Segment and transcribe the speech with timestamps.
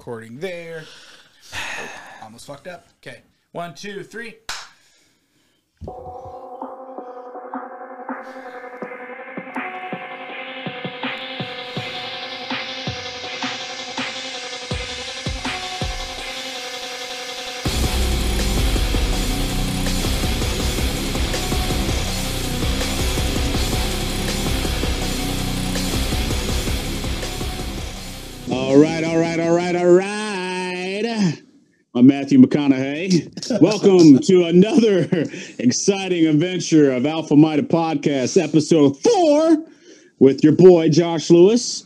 [0.00, 0.84] Recording there.
[1.54, 1.90] Oh,
[2.22, 2.86] almost fucked up.
[3.02, 3.20] Okay.
[3.52, 4.36] One, two, three.
[28.80, 31.42] Right, all right, all right, all right.
[31.94, 33.60] I'm Matthew McConaughey.
[33.60, 35.06] Welcome to another
[35.58, 39.66] exciting adventure of Alpha Mida Podcast, episode four,
[40.18, 41.84] with your boy Josh Lewis,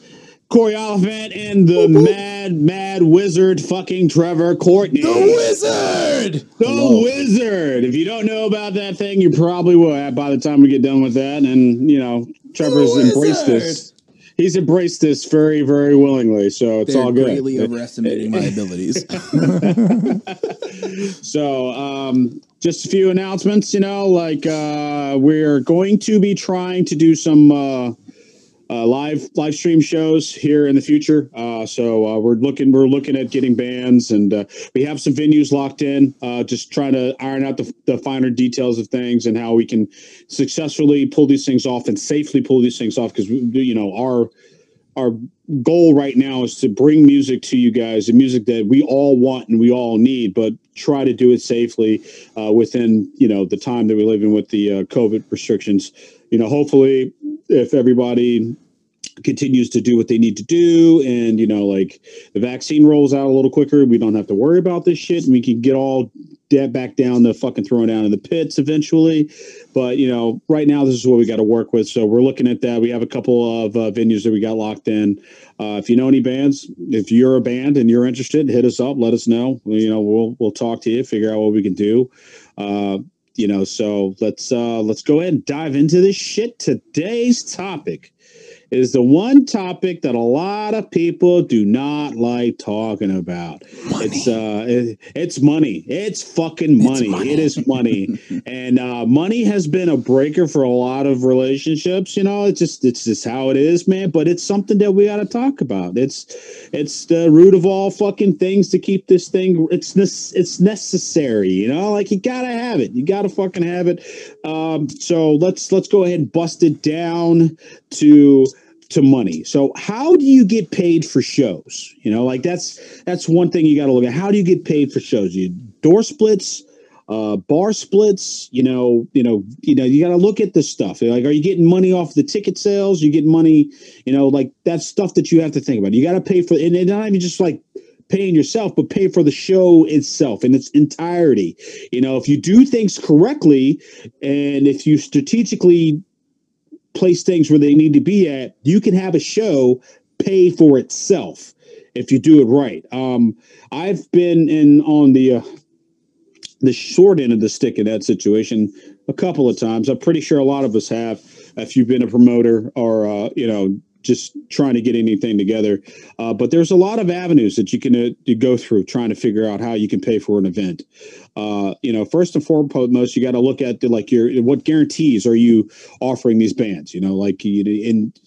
[0.51, 5.03] Corey Oliphant, and the mad, mad wizard fucking Trevor Courtney.
[5.03, 6.49] The wizard.
[6.59, 7.83] The wizard.
[7.83, 10.83] If you don't know about that thing, you probably will by the time we get
[10.83, 11.43] done with that.
[11.43, 13.94] And you know, Trevor's embraced this.
[14.37, 16.51] He's embraced this very, very willingly.
[16.51, 17.27] So it's They're all good.
[17.27, 19.05] greatly overestimating my abilities.
[21.23, 23.75] So, um, just a few announcements.
[23.75, 27.93] You know, like uh, we're going to be trying to do some uh,
[28.71, 31.31] uh, live live stream shows here in the future.
[31.35, 35.13] Uh, so uh, we're looking we're looking at getting bands, and uh, we have some
[35.13, 36.15] venues locked in.
[36.23, 39.67] Uh, just trying to iron out the, the finer details of things and how we
[39.67, 39.89] can
[40.29, 44.31] successfully pull these things off and safely pull these things off because you know our
[44.97, 45.13] our
[45.63, 49.19] goal right now is to bring music to you guys, the music that we all
[49.19, 52.03] want and we all need, but try to do it safely
[52.39, 55.93] uh, within you know the time that we live in with the uh, COVID restrictions.
[56.31, 57.13] You know, hopefully,
[57.49, 58.57] if everybody
[59.23, 62.01] continues to do what they need to do and you know like
[62.33, 65.25] the vaccine rolls out a little quicker we don't have to worry about this shit.
[65.25, 66.11] And we can get all
[66.51, 69.31] dead back down to fucking throwing down in the pits eventually.
[69.73, 71.89] But you know right now this is what we got to work with.
[71.89, 72.81] So we're looking at that.
[72.81, 75.19] We have a couple of uh, venues that we got locked in.
[75.61, 78.81] Uh, if you know any bands if you're a band and you're interested hit us
[78.81, 78.97] up.
[78.99, 79.61] Let us know.
[79.65, 82.11] You know we'll we'll talk to you figure out what we can do.
[82.59, 82.99] Uh,
[83.37, 86.59] you know so let's uh let's go ahead and dive into this shit.
[86.59, 88.14] Today's topic
[88.75, 93.63] is the one topic that a lot of people do not like talking about.
[93.63, 95.85] It's uh it- it's money.
[95.87, 97.09] It's fucking money.
[97.09, 97.31] money.
[97.33, 98.19] It is money.
[98.47, 102.45] and uh money has been a breaker for a lot of relationships, you know.
[102.45, 105.27] It's just it's just how it is, man, but it's something that we got to
[105.27, 105.97] talk about.
[105.97, 106.27] It's
[106.73, 111.51] it's the root of all fucking things to keep this thing it's nes- it's necessary,
[111.51, 111.93] you know?
[111.93, 112.91] Like you got to have it.
[112.93, 114.05] You got to fucking have it.
[114.45, 117.57] Um so let's let's go ahead and bust it down
[117.91, 118.47] to
[118.91, 119.45] to money.
[119.45, 121.95] So how do you get paid for shows?
[122.03, 124.13] You know, like that's that's one thing you got to look at.
[124.13, 125.35] How do you get paid for shows?
[125.35, 125.51] You
[125.81, 126.63] door splits,
[127.09, 128.49] uh, bar splits.
[128.53, 131.03] You know, you know, you know, you got to look at this stuff.
[131.03, 133.03] Like, are you getting money off the ticket sales?
[133.03, 133.71] You get money.
[134.05, 135.93] You know, like that's stuff that you have to think about.
[135.93, 137.61] You got to pay for, and it's not even just like
[138.09, 141.57] paying yourself, but pay for the show itself in its entirety.
[141.91, 143.81] You know, if you do things correctly,
[144.23, 146.03] and if you strategically
[146.95, 149.81] place things where they need to be at, you can have a show
[150.19, 151.53] pay for itself
[151.95, 152.85] if you do it right.
[152.93, 153.37] Um,
[153.73, 155.43] I've been in on the uh,
[156.61, 158.73] the short end of the stick in that situation
[159.09, 159.89] a couple of times.
[159.89, 161.21] I'm pretty sure a lot of us have.
[161.57, 165.81] If you've been a promoter or uh, you know just trying to get anything together,
[166.19, 169.15] uh, but there's a lot of avenues that you can uh, go through trying to
[169.15, 170.83] figure out how you can pay for an event.
[171.37, 174.65] Uh, you know, first and foremost, you got to look at the, like your what
[174.65, 175.69] guarantees are you
[176.01, 176.95] offering these bands?
[176.95, 178.19] You know, like you and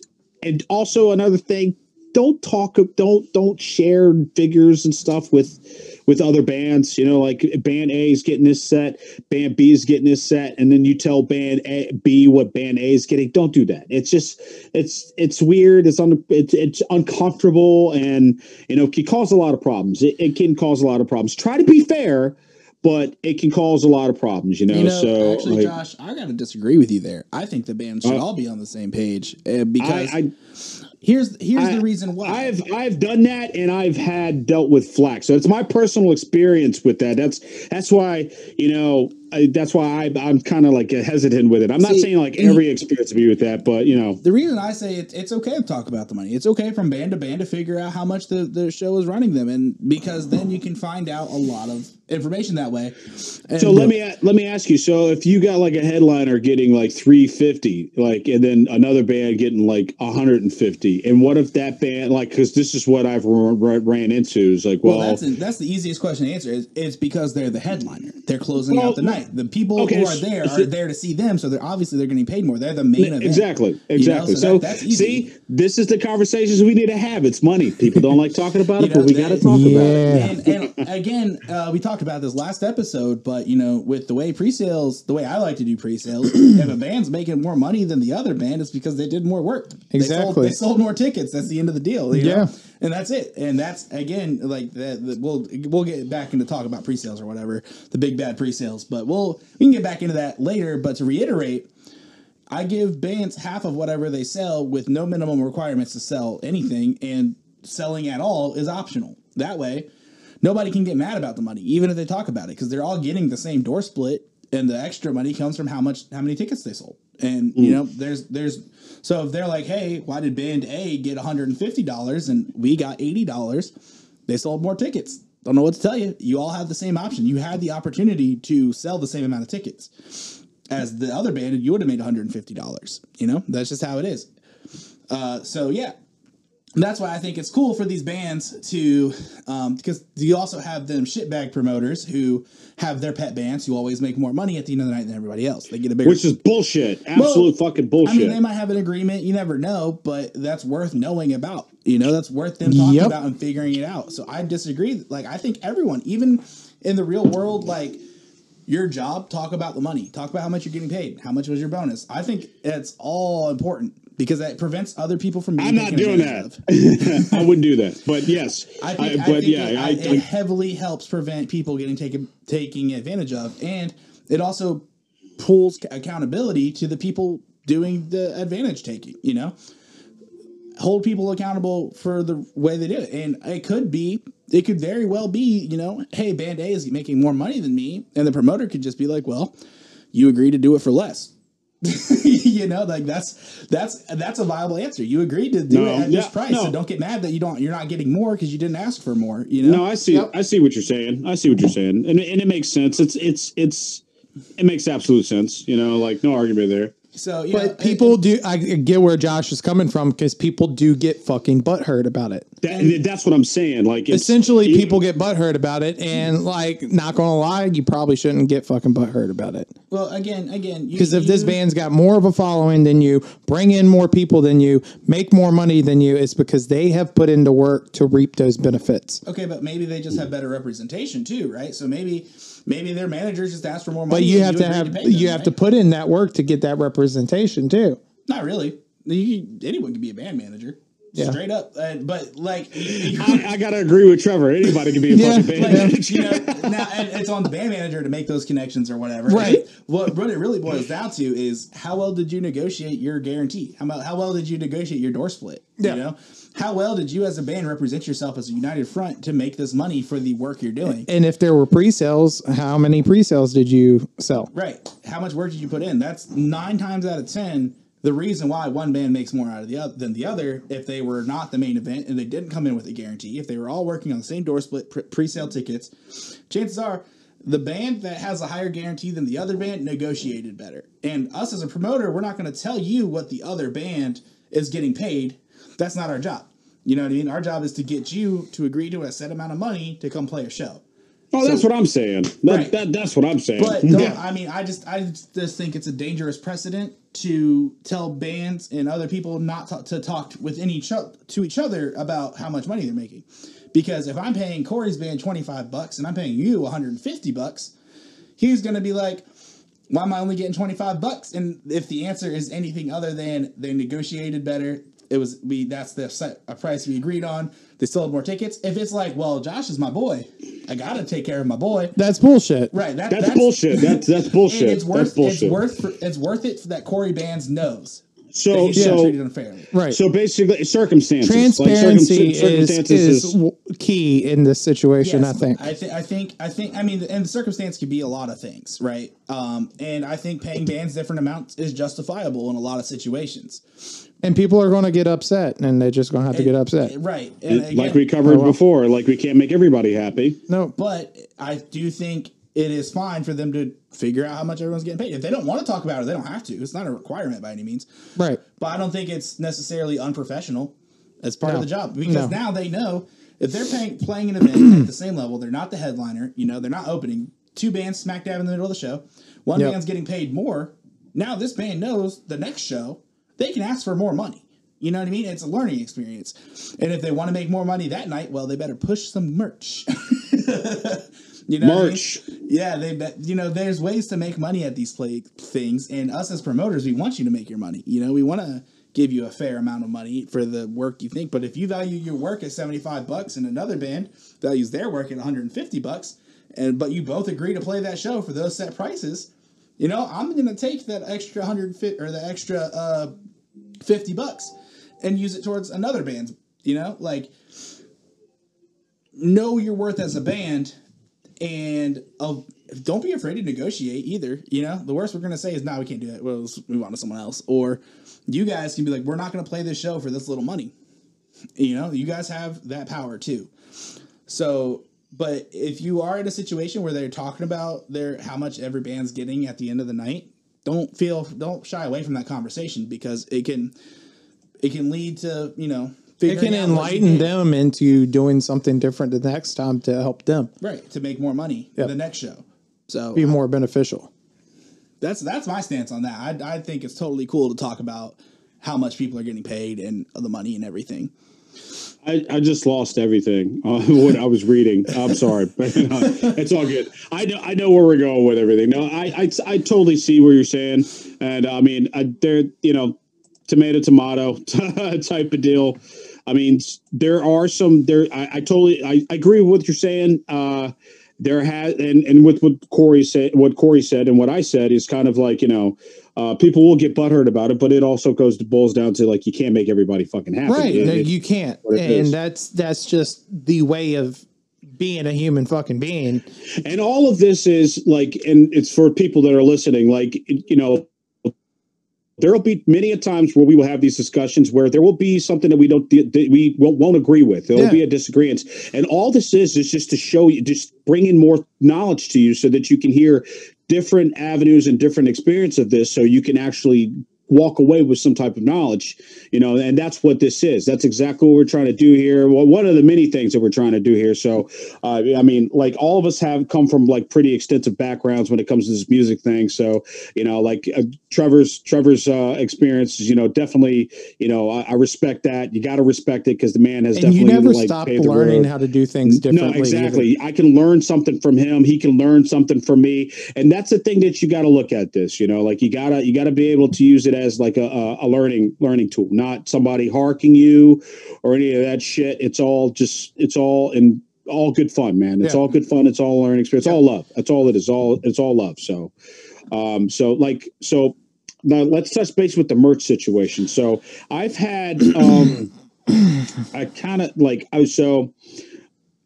[0.43, 1.75] and also another thing,
[2.13, 6.97] don't talk, don't don't share figures and stuff with with other bands.
[6.97, 10.55] You know, like band A is getting this set, band B is getting this set,
[10.57, 13.29] and then you tell band A, B what band A is getting.
[13.29, 13.85] Don't do that.
[13.89, 14.41] It's just
[14.73, 15.85] it's it's weird.
[15.85, 20.01] It's un, it's, it's uncomfortable, and you know, it can cause a lot of problems.
[20.01, 21.35] It, it can cause a lot of problems.
[21.35, 22.35] Try to be fair.
[22.83, 24.75] But it can cause a lot of problems, you know.
[24.75, 27.25] You know, so actually, like, Josh, I got to disagree with you there.
[27.37, 30.31] I think the band should all be on the same page uh, because I, I
[30.99, 32.27] here's here's I- the reason why.
[32.27, 35.23] I've I've done that and I've had dealt with flack.
[35.23, 37.17] So it's my personal experience with that.
[37.17, 41.61] That's that's why you know I, that's why I, I'm kind of like hesitant with
[41.61, 41.71] it.
[41.71, 44.57] I'm not saying like every experience to be with that, but you know, the reason
[44.57, 46.33] I say it, it's okay to talk about the money.
[46.33, 49.05] It's okay from band to band to figure out how much the, the show is
[49.05, 52.93] running them, and because then you can find out a lot of information that way.
[53.49, 54.77] And so let me let me ask you.
[54.77, 56.91] So if you got like a headliner getting like
[57.27, 62.29] 350, like, and then another band getting like 150, and what if that band like
[62.29, 65.57] because this is what I've r- r- ran into is like, Well, well, that's that's
[65.57, 66.49] the easiest question to answer.
[66.51, 68.11] Is it's because they're the headliner.
[68.25, 69.35] They're closing Well, out the night.
[69.35, 71.97] The people Okay, who are there s- are there to see them, so they're obviously
[71.97, 72.57] they're getting paid more.
[72.57, 73.23] They're the main event.
[73.23, 73.79] Exactly.
[73.89, 74.35] Exactly.
[74.35, 75.27] so so that- that's easy.
[75.29, 77.25] see, this is the conversations we need to have.
[77.25, 77.71] It's money.
[77.71, 80.47] People don't like talking about it, know, but we got to talk about it.
[80.47, 84.13] And, and again, uh, we talked about this last episode, but you know, with the
[84.13, 87.83] way pre-sales, the way I like to do pre-sales, if a band's making more money
[87.83, 89.69] than the other band, it's because they did more work.
[89.89, 90.47] They sold, Exactly.
[90.47, 91.31] they sold more tickets.
[91.33, 92.15] That's the end of the deal.
[92.15, 92.29] you know?
[92.29, 92.47] Yeah.
[92.81, 93.33] and that's it.
[93.37, 97.63] And that's again, like that- We'll we'll get back into talk about pre-sales or whatever,
[97.91, 98.83] the big bad pre-sales.
[98.85, 100.77] But we'll we can get back into that later.
[100.77, 101.69] But to reiterate.
[102.49, 106.97] I give bands half of whatever they sell with no minimum requirements to sell anything,
[107.01, 109.17] and selling at all is optional.
[109.35, 109.89] That way,
[110.41, 112.83] nobody can get mad about the money, even if they talk about it, because they're
[112.85, 116.21] all getting the same door split, and the extra money comes from how much, how
[116.21, 116.97] many tickets they sold.
[117.19, 118.59] And you know, there's, there's,
[119.01, 123.01] so if they're like, hey, why did band A get 150 dollars and we got
[123.01, 123.71] 80 dollars?
[124.27, 125.19] They sold more tickets.
[125.43, 126.15] Don't know what to tell you.
[126.19, 127.25] You all have the same option.
[127.25, 131.53] You had the opportunity to sell the same amount of tickets as the other band,
[131.53, 133.05] and you would have made $150.
[133.17, 134.29] You know, that's just how it is.
[135.09, 135.93] Uh, so yeah,
[136.83, 139.13] that's why I think it's cool for these bands to,
[139.47, 142.45] um, because you also have them shitbag promoters who
[142.77, 145.07] have their pet bands who always make more money at the end of the night
[145.07, 145.67] than everybody else.
[145.67, 146.09] They get a bigger.
[146.09, 147.01] Which is bullshit.
[147.07, 148.15] Absolute fucking bullshit.
[148.15, 149.23] I mean, they might have an agreement.
[149.23, 151.67] You never know, but that's worth knowing about.
[151.83, 153.05] You know, that's worth them talking Yep.
[153.07, 154.11] about and figuring it out.
[154.11, 155.03] So I disagree.
[155.09, 156.43] Like, I think everyone, even
[156.81, 157.95] in the real world, like
[158.65, 161.47] your job, talk about the money, talk about how much you're getting paid, how much
[161.47, 162.05] was your bonus.
[162.09, 165.55] I think it's all important because that prevents other people from.
[165.57, 166.45] Being I'm not doing that.
[166.45, 167.33] of.
[167.39, 168.01] I wouldn't do that.
[168.05, 171.49] But yes, I I- think, I but think yeah, it, I, it heavily helps prevent
[171.49, 173.93] people getting taken taking advantage of, and
[174.29, 174.87] it also
[175.37, 179.15] pulls accountability to the people doing the advantage taking.
[179.21, 179.55] You know,
[180.79, 184.79] hold people accountable for the way they do it, and it could be, it could
[184.81, 188.25] very well be, you know, hey, Band A is making more money than me, and
[188.27, 189.55] the promoter could just be like, well,
[190.11, 191.33] you agree to do it for less.
[192.23, 195.03] you know, like that's that's that's a viable answer.
[195.03, 196.65] You agreed to do No, it at yeah, this price, no.
[196.65, 199.03] so don't get mad that you don't you're not getting more because you didn't ask
[199.03, 199.45] for more.
[199.47, 200.13] You know, no, I see.
[200.13, 200.31] Yep.
[200.33, 201.27] I see what you're saying.
[201.27, 202.99] I see what you're saying, and and it makes sense.
[202.99, 204.03] It's it's it's
[204.57, 205.67] it makes absolute sense.
[205.67, 206.93] You know, like no argument there.
[207.17, 208.39] So yeah, But people do.
[208.45, 212.47] I get where Josh is coming from because people do get fucking butthurt about it.
[212.61, 213.85] That, that's what I'm saying.
[213.85, 217.83] Like it's, Essentially, you- people get butthurt about it, and like, not gonna lie, you
[217.83, 219.67] probably shouldn't get fucking butthurt about it.
[219.89, 223.71] well again again Because if this band's got more of a following than you, bring
[223.71, 227.29] in more people than you, make more money than you, it's because they have put
[227.29, 229.21] into work to reap those benefits.
[229.27, 231.73] okay, but maybe they just have better representation too, right?
[231.75, 232.27] So maybe
[232.67, 234.21] maybe their managers just ask for more money.
[234.21, 236.43] But you have to agreed have them, you have to put in that work to
[236.43, 237.99] get that representation too.
[238.27, 238.77] not really.
[239.05, 240.77] You, anyone can be a band manager,
[241.13, 241.31] Yeah.
[241.31, 241.71] straight up.
[241.75, 242.67] Uh, but like.
[242.75, 244.51] I, I gotta agree with Trevor.
[244.51, 245.29] Anybody can be a Yeah.
[245.41, 246.13] fucking band like, manager.
[246.13, 249.29] you know, now and it's on the band manager to make those connections or whatever.
[249.29, 249.67] Right.
[249.87, 253.75] What what it really boils down to is how well did you negotiate your guarantee?
[253.79, 255.63] How about how well did you negotiate your door split?
[255.77, 255.95] Yeah.
[255.95, 256.17] You know,
[256.55, 259.57] how well did you as a band represent yourself as a united front to make
[259.57, 261.05] this money for the work you're doing?
[261.07, 264.49] And if there were pre-sales, how many pre-sales did you sell?
[264.53, 264.77] Right.
[265.05, 265.99] How much work did you put in?
[265.99, 267.75] That's nine times out of ten
[268.07, 270.87] the reason why one band makes more out of the other than the other if
[270.87, 273.37] they were not the main event and they didn't come in with a guarantee.
[273.37, 275.91] If they were all working on the same door split pre- pre-sale tickets,
[276.49, 277.03] chances are
[277.43, 280.87] the band that has a higher guarantee than the other band negotiated better.
[281.03, 284.21] And us as a promoter, we're not going to tell you what the other band
[284.51, 285.37] is getting paid.
[285.77, 286.45] That's not our job.
[286.85, 287.27] You know what I mean?
[287.27, 290.09] Our job is to get you to agree to a set amount of money to
[290.09, 290.81] come play a show.
[291.33, 292.23] Oh, that's what I'm saying.
[292.23, 292.71] That, Right.
[292.71, 293.61] that that's what I'm saying.
[293.63, 294.19] But don't, yeah.
[294.19, 298.87] I mean, I just I just think it's a dangerous precedent to tell bands and
[298.87, 302.49] other people not to, to talk with any each o- to each other about how
[302.49, 303.23] much money they're making.
[303.73, 307.75] Because if I'm paying Corey's band 25 bucks and I'm paying you 150 bucks,
[308.35, 309.25] he's going to be like,
[309.89, 311.33] why am I only getting 25 bucks?
[311.33, 315.93] And if the answer is anything other than they negotiated better, it was we that's
[315.93, 317.51] the set, a price we agreed on.
[317.79, 318.59] They sold more tickets.
[318.63, 320.25] If it's like, well, Josh is my boy,
[320.67, 321.91] I got to take care of my boy.
[321.95, 322.73] That's bullshit.
[322.73, 322.95] Right.
[322.95, 323.79] That, that's, bullshit.
[323.81, 324.69] That's that's and bullshit.
[324.69, 325.43] it's worth that's bullshit.
[325.43, 329.01] it's worth for, it's worth it for that Corey Bands knows that so he's not
[329.01, 329.67] treated so unfairly.
[329.73, 329.93] Right.
[329.93, 331.29] so basically circumstances.
[331.59, 335.61] Like Transparency circum- is, circumstances is w- key in this situation, Yes, I think.
[335.61, 338.29] I think I think I think I mean and the circumstance could be a lot
[338.29, 339.11] of things, right?
[339.29, 344.06] Um, and I think paying bands different amounts is justifiable in a lot of situations.
[344.23, 346.55] And people are going to get upset, and they're just going to have to get
[346.55, 346.91] upset.
[346.97, 347.31] Right.
[347.41, 348.51] And like we covered Oh, well.
[348.51, 348.87] before.
[348.87, 350.39] Like we can't make everybody happy.
[350.49, 354.61] No, But I do think it is fine for them to figure out how much
[354.61, 355.13] everyone's getting paid.
[355.13, 356.53] If they don't want to talk about it, they don't have to.
[356.55, 357.85] It's not a requirement by any means.
[358.17, 358.39] right.
[358.59, 360.73] But I don't think it's necessarily unprofessional
[361.21, 361.59] as part No.
[361.59, 362.27] of the job because No.
[362.27, 363.05] now they know
[363.39, 366.33] if they're paying, playing an event at the same level, they're not the headliner.
[366.35, 367.31] You know, they're not opening.
[367.53, 369.03] two bands smack dab in the middle of the show.
[369.43, 369.71] One Yep.
[369.71, 370.73] band's getting paid more.
[371.15, 372.99] Now this band knows the next show
[373.37, 374.43] they can ask for more money.
[374.79, 375.25] You know what I mean?
[375.25, 376.75] It's a learning experience.
[376.79, 379.35] And if they want to make more money that night, well, they better push some
[379.35, 379.85] merch.
[379.87, 379.95] you
[380.47, 381.67] know, what I mean?
[381.67, 382.19] Merch.
[382.27, 383.15] Yeah, they bet.
[383.17, 386.85] You know, there's ways to make money at these play things, and us as promoters,
[386.85, 387.81] we want you to make your money.
[387.87, 388.63] You know, we want to
[388.93, 391.31] give you a fair amount of money for the work you think.
[391.31, 394.09] But if you value your work at 75 bucks, and another band
[394.41, 396.17] values their work at 150 bucks,
[396.55, 399.31] and but you both agree to play that show for those set prices,
[399.77, 403.11] you know, I'm gonna take that extra 150 or the extra uh,
[403.83, 404.53] 50 bucks
[405.03, 407.31] and use it towards another band, You know, like
[409.13, 410.75] know your worth as a band
[411.41, 412.35] and uh,
[412.83, 414.41] don't be afraid to negotiate either.
[414.49, 416.23] You know, the worst we're gonna say is, "No, we can't do it.
[416.23, 417.81] Well, let's move on to someone else." Or
[418.25, 420.73] you guys can be like, "We're not gonna play this show for this little money."
[421.55, 423.47] You know, you guys have that power too.
[424.25, 428.59] So, but if you are in a situation where they're talking about their how much
[428.59, 430.31] every band's getting at the end of the night,
[430.67, 433.73] don't feel don't shy away from that conversation because it can
[434.61, 439.19] it can lead to you know It can enlighten them into doing something different the
[439.19, 441.87] next time to help them right to make more money Yep.
[441.87, 442.43] the next show.
[442.89, 444.11] So be uh, more beneficial.
[444.99, 446.17] that's that's my stance on that.
[446.27, 448.15] I I think it's totally cool to talk about
[448.59, 451.11] how much people are getting paid and the money and everything.
[452.07, 454.85] I, I just lost everything uh, what I was reading.
[454.95, 456.87] I'm sorry, but uh, it's all good.
[457.11, 458.69] I know I know where we're going with everything.
[458.69, 460.85] No, I I, I totally see what you're saying,
[461.19, 462.97] and I mean, I, there you know,
[463.47, 464.37] tomato tomato
[465.01, 465.77] type of deal.
[466.25, 466.59] I mean,
[466.91, 468.07] there are some there.
[468.13, 470.23] I, I totally I, I agree with what you're saying.
[470.27, 470.71] Uh,
[471.19, 474.71] there has and and with what Corey said, what Corey said, and what I said
[474.71, 475.77] is kind of like you know,
[476.17, 479.05] uh, people will get butthurt about it, but it also goes to boils down to
[479.05, 480.51] like you can't make everybody fucking happy.
[480.51, 480.75] Right.
[480.75, 481.59] It- no, you can't.
[481.65, 482.11] And is.
[482.11, 484.25] that's that's just the way of
[484.77, 486.23] being a human fucking being.
[486.65, 490.55] and all of this is like and it's for people that are listening like you
[490.55, 490.87] know
[492.19, 494.97] there will be many a times where we will have these discussions where there will
[494.97, 497.71] be something that we don't that we won't, won't agree with there will Yeah.
[497.71, 498.43] be a disagreement
[498.73, 502.19] and all this is is just to show you just bring in more knowledge to
[502.19, 503.25] you so that you can hear
[503.69, 506.93] different avenues and different experience of this so you can actually
[507.29, 508.97] walk away with some type of knowledge
[509.31, 512.29] you know and that's what this is that's exactly what we're trying to do here
[512.29, 514.49] well one of the many things that we're trying to do here so
[514.83, 518.39] uh, i mean like all of us have come from like pretty extensive backgrounds when
[518.39, 519.83] it comes to this music thing so
[520.15, 524.61] you know like uh, trevor's trevor's uh, experience is you know definitely you know i,
[524.61, 527.41] I respect that you got to respect it because the man has And definitely you
[527.41, 529.51] never like stop learning how to do things differently.
[529.51, 530.17] No, exactly.
[530.21, 531.63] I can learn something from him.
[531.63, 534.71] He can learn something from me, and that's the thing that you got to look
[534.71, 535.19] at this.
[535.19, 537.63] You know, like you gotta you gotta be able to use it as like a,
[537.65, 540.81] a, a learning learning tool, not somebody harking you
[541.23, 542.17] or any of that shit.
[542.19, 545.21] It's all just it's all in all good fun, man.
[545.21, 545.39] It's Yeah.
[545.41, 545.87] all good fun.
[545.87, 546.65] It's all learning experience.
[546.67, 547.05] It's all love.
[547.15, 547.69] That's all it is.
[547.69, 548.59] All it's all love.
[548.59, 548.91] So,
[549.51, 550.95] um, so like so.
[551.43, 553.47] Now let's touch base with the merch situation.
[553.47, 553.81] So
[554.11, 555.51] I've had um
[556.53, 558.13] I kind of like I was so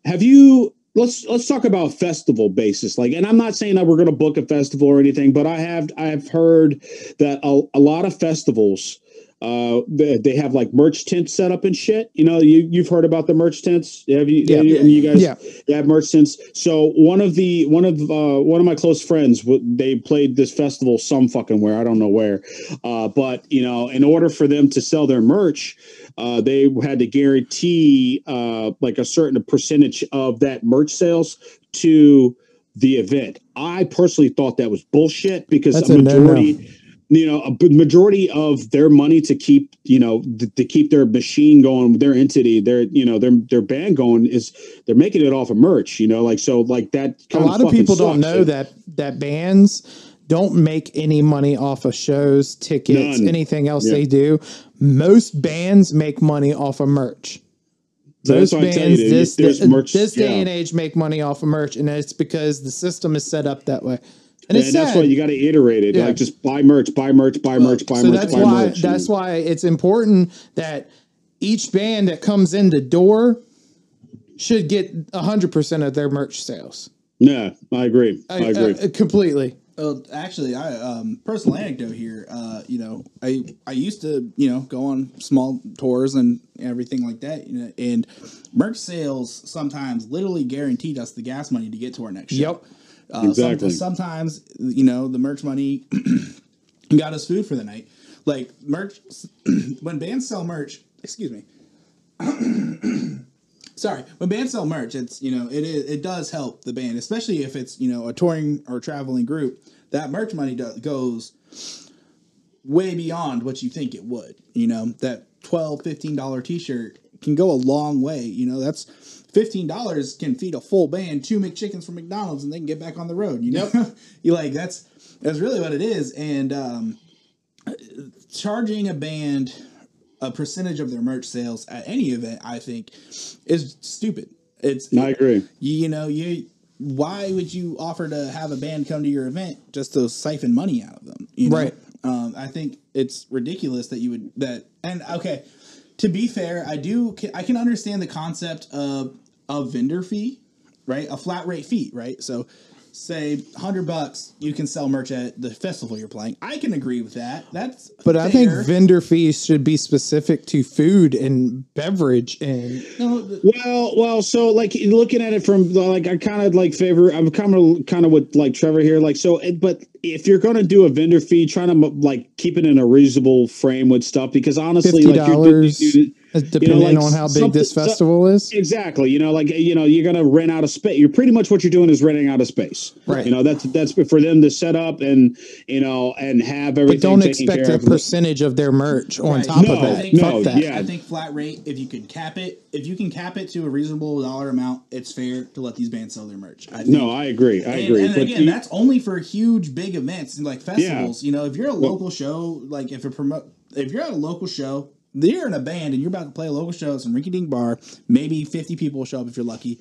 [0.05, 2.97] have you let's let's talk about festival basis.
[2.97, 5.47] Like and i'm not saying that we're going to book a festival or anything but
[5.47, 6.81] i have i have heard
[7.19, 8.99] that a, a lot of festivals
[9.41, 12.11] uh they, they have like merch tents set up and shit.
[12.13, 14.03] You know you you've heard about the merch tents?
[14.07, 14.61] Have you Yeah.
[14.61, 15.35] you, you guys Yeah.
[15.67, 16.37] you have merch tents?
[16.53, 20.53] So one of the one of uh one of my close friends they played this
[20.53, 22.43] festival some fucking where i don't know where.
[22.83, 25.75] Uh but you know in order for them to sell their merch
[26.17, 31.37] uh, they had to guarantee uh, like a certain percentage of that merch sales
[31.73, 32.35] to
[32.75, 33.39] the event.
[33.55, 36.77] I personally thought that was bullshit because That's a majority,
[37.09, 41.05] you know, a majority of their money to keep, you know, th- to keep their
[41.05, 44.53] machine going, their entity, their, you know, their their band going is
[44.85, 47.21] they're making it off of merch, you know, like so, like that.
[47.33, 51.93] a lot of people don't know that that bands don't make any money off of
[51.93, 53.27] shows, tickets, None.
[53.27, 53.95] anything else Yeah.
[53.95, 54.39] they do.
[54.79, 57.41] Most bands make money off of merch.
[58.23, 60.35] So Most that's why I bands you, this, this, merch- this day yeah.
[60.37, 63.65] and age make money off of merch, and it's because the system is set up
[63.65, 63.95] that way.
[64.47, 64.95] And And that's sad.
[64.95, 65.95] why you got to iterate it.
[65.95, 66.05] Yeah.
[66.05, 68.81] Like just buy merch, buy merch, buy merch, buy so merch, that's buy why merch.
[68.81, 70.89] that's why it's important that
[71.41, 73.37] each band that comes in the door
[74.37, 76.89] should get hundred percent of their merch sales.
[77.19, 78.23] Yeah, I agree.
[78.29, 78.73] I, agree.
[78.79, 79.57] uh, completely.
[79.77, 82.27] Well, actually, I um, personal anecdote here.
[82.29, 87.05] Uh, you know, I I used to you know go on small tours and everything
[87.05, 87.47] like that.
[87.47, 88.05] You know, and
[88.53, 92.41] merch sales sometimes literally guaranteed us the gas money to get to our next show.
[92.41, 92.63] Yep.
[93.11, 93.69] Uh, some- Exactly.
[93.71, 95.83] sometimes you know the merch money
[96.97, 97.87] got us food for the night.
[98.25, 98.99] Like merch,
[99.81, 101.43] when bands sell merch, excuse me.
[103.81, 106.97] sorry when bands sell merch it's you know it is it does help the band
[106.97, 109.63] especially if it's you know a touring or traveling group.
[109.89, 111.33] That merch money does, goes
[112.63, 114.85] way beyond what you think it would you know?
[114.99, 118.59] That 12 15 dollar t-shirt can go a long way you know?
[118.59, 118.83] That's
[119.33, 122.79] 15 dollars can feed a full band two mcchickens from mcdonald's and they can get
[122.79, 123.69] back on the road you know?
[124.21, 124.83] You like that's
[125.21, 126.99] that's really what it is and um
[128.31, 129.53] charging a band
[130.21, 132.91] a percentage of their merch sales at any event, I think,
[133.45, 134.29] is stupid.
[134.59, 135.47] It's I agree.
[135.59, 136.45] you, you know you
[136.77, 140.53] why would you offer to have a band come to your event just to siphon
[140.53, 141.27] money out of them?
[141.35, 141.57] You know?
[141.57, 141.73] Right.
[142.03, 145.43] Um, I think it's ridiculous that you would that and okay.
[145.97, 149.15] To be fair, I do I can understand the concept of
[149.47, 150.39] a vendor fee,
[150.87, 151.07] right?
[151.11, 152.21] A flat rate fee, right?
[152.23, 152.47] So
[153.01, 156.37] say 100 bucks you can sell merch at the festival you're playing.
[156.41, 157.45] I can agree with that.
[157.51, 163.93] That's But I think vendor fees should be specific to food and beverage and Well,
[163.97, 167.09] well, so like looking at it from like I kind of like favor.
[167.09, 168.99] I'm kind of kind of with like Trevor here.
[168.99, 172.57] Like so, but if you're going to do a vendor fee, trying to like keep
[172.57, 176.39] it in a reasonable frame with stuff because honestly, fifty like you're dollars, doing- Uh,
[176.39, 178.51] depending like, on how big something- this so- festival is.
[178.53, 179.09] Exactly.
[179.09, 180.97] You know, like you know, you're gonna rent out a space.
[180.97, 182.93] You're pretty much what you're doing is renting out a space.
[183.05, 183.25] Right.
[183.25, 186.99] You know, that's that's for them to set up and you know and have everything.
[186.99, 187.85] But don't taken expect care a of.
[187.85, 189.43] percentage of their merch on Right.
[189.45, 190.01] top No, of I it.
[190.03, 190.57] think- no, that.
[190.63, 190.77] yeah.
[190.77, 193.65] I think flat rate, if you could cap it, if you can cap it to
[193.65, 196.67] a reasonable dollar amount, it's fair to let these bands sell their merch.
[196.71, 196.89] I think.
[196.89, 197.63] No, I agree.
[197.65, 198.05] I and, agree.
[198.05, 201.23] and but again, you- that's only for huge, big events like festivals.
[201.23, 204.15] You know, if you're a local show, like if a promote, if you're at a
[204.15, 207.01] local show, you're in a band and you're about to play a local show at
[207.01, 207.79] some rinky dink bar.
[208.07, 209.79] Maybe 50 people will show up if you're lucky.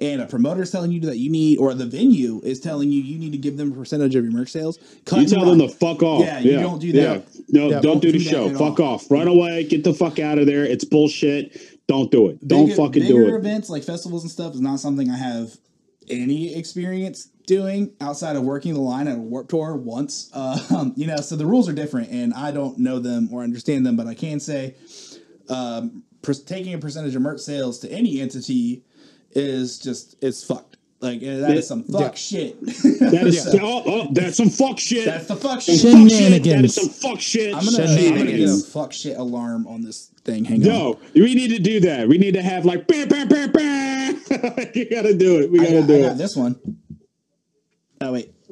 [0.00, 3.00] And a promoter is telling you that you need, or the venue is telling you
[3.00, 4.76] you need to give them a percentage of your merch sales.
[5.04, 5.68] Cut You tell them run.
[5.68, 6.20] to fuck off.
[6.24, 7.00] Yeah, you don't do that.
[7.00, 7.40] Yeah.
[7.50, 8.50] No, Yeah, don't, do the do that show.
[8.58, 8.94] Fuck all.
[8.94, 9.08] off.
[9.08, 9.62] Run away.
[9.62, 10.64] Get the fuck out of there.
[10.64, 11.56] It's bullshit.
[11.86, 12.44] Don't do it.
[12.48, 13.38] Don't Bigger- fucking bigger do it.
[13.38, 15.56] events like festivals and stuff is not something I have
[16.10, 20.30] any experience doing outside of working the line at a warp tour once.
[20.70, 23.84] Um, you know, so the rules are different, and I don't know them or understand
[23.86, 24.74] them, but I can say
[25.48, 28.82] um, per- taking a percentage of merch sales to any entity
[29.32, 30.76] is just it's fucked.
[31.00, 32.14] Like that is some fuck Yeah.
[32.14, 32.60] shit.
[33.00, 33.60] That is Yeah.
[33.62, 35.04] oh, oh, that's some fuck shit.
[35.04, 35.80] That's the fuck shit.
[35.80, 36.08] fuck shit.
[36.08, 36.64] That Shenanigans.
[36.64, 37.54] is some fuck shit.
[37.54, 40.44] I'm gonna, I'm gonna get a fuck shit alarm on this thing.
[40.46, 40.68] Hang on.
[40.68, 42.08] No, we need to do that.
[42.08, 44.14] We need to have like bam, bam, bam, bam.
[44.74, 45.50] you gotta do it.
[45.50, 46.14] We gotta got, do I it.
[46.18, 46.56] this one.
[48.00, 48.30] Oh wait.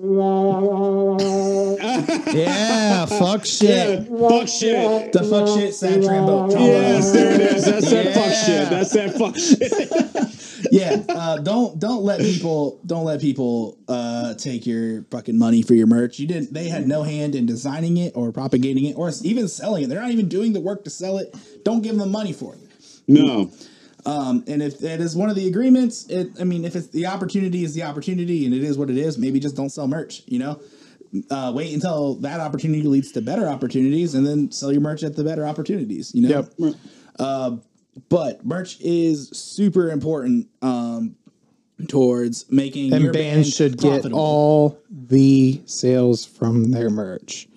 [2.35, 4.09] Yeah, fuck Yeah, shit.
[4.09, 5.13] fuck shit.
[5.13, 6.51] The fuck shit sad trambo.
[6.51, 7.65] Yes, there it is.
[7.65, 8.45] That's that fuck Yeah.
[8.45, 8.71] shit.
[8.71, 10.69] That's that fuck shit.
[10.73, 15.75] yeah uh, don't don't let people don't let people uh, take your fucking money for
[15.75, 19.11] your merch you didn't they had no hand in designing it or propagating it or
[19.23, 22.11] even selling it they're not even doing the work to sell it don't give them
[22.13, 22.61] money for it
[23.09, 23.51] No.
[24.05, 27.07] Um, and if it is one of the agreements it i mean if it's the
[27.07, 30.23] opportunity is the opportunity and it is what it is maybe just don't sell merch
[30.27, 30.61] you know
[31.31, 35.15] uh, wait until that opportunity leads to better opportunities and then sell your merch at
[35.15, 36.75] the better opportunities you know Yep.
[38.09, 41.17] but merch is super important um,
[41.89, 47.49] towards making And your bands band should get all the sales from their merch.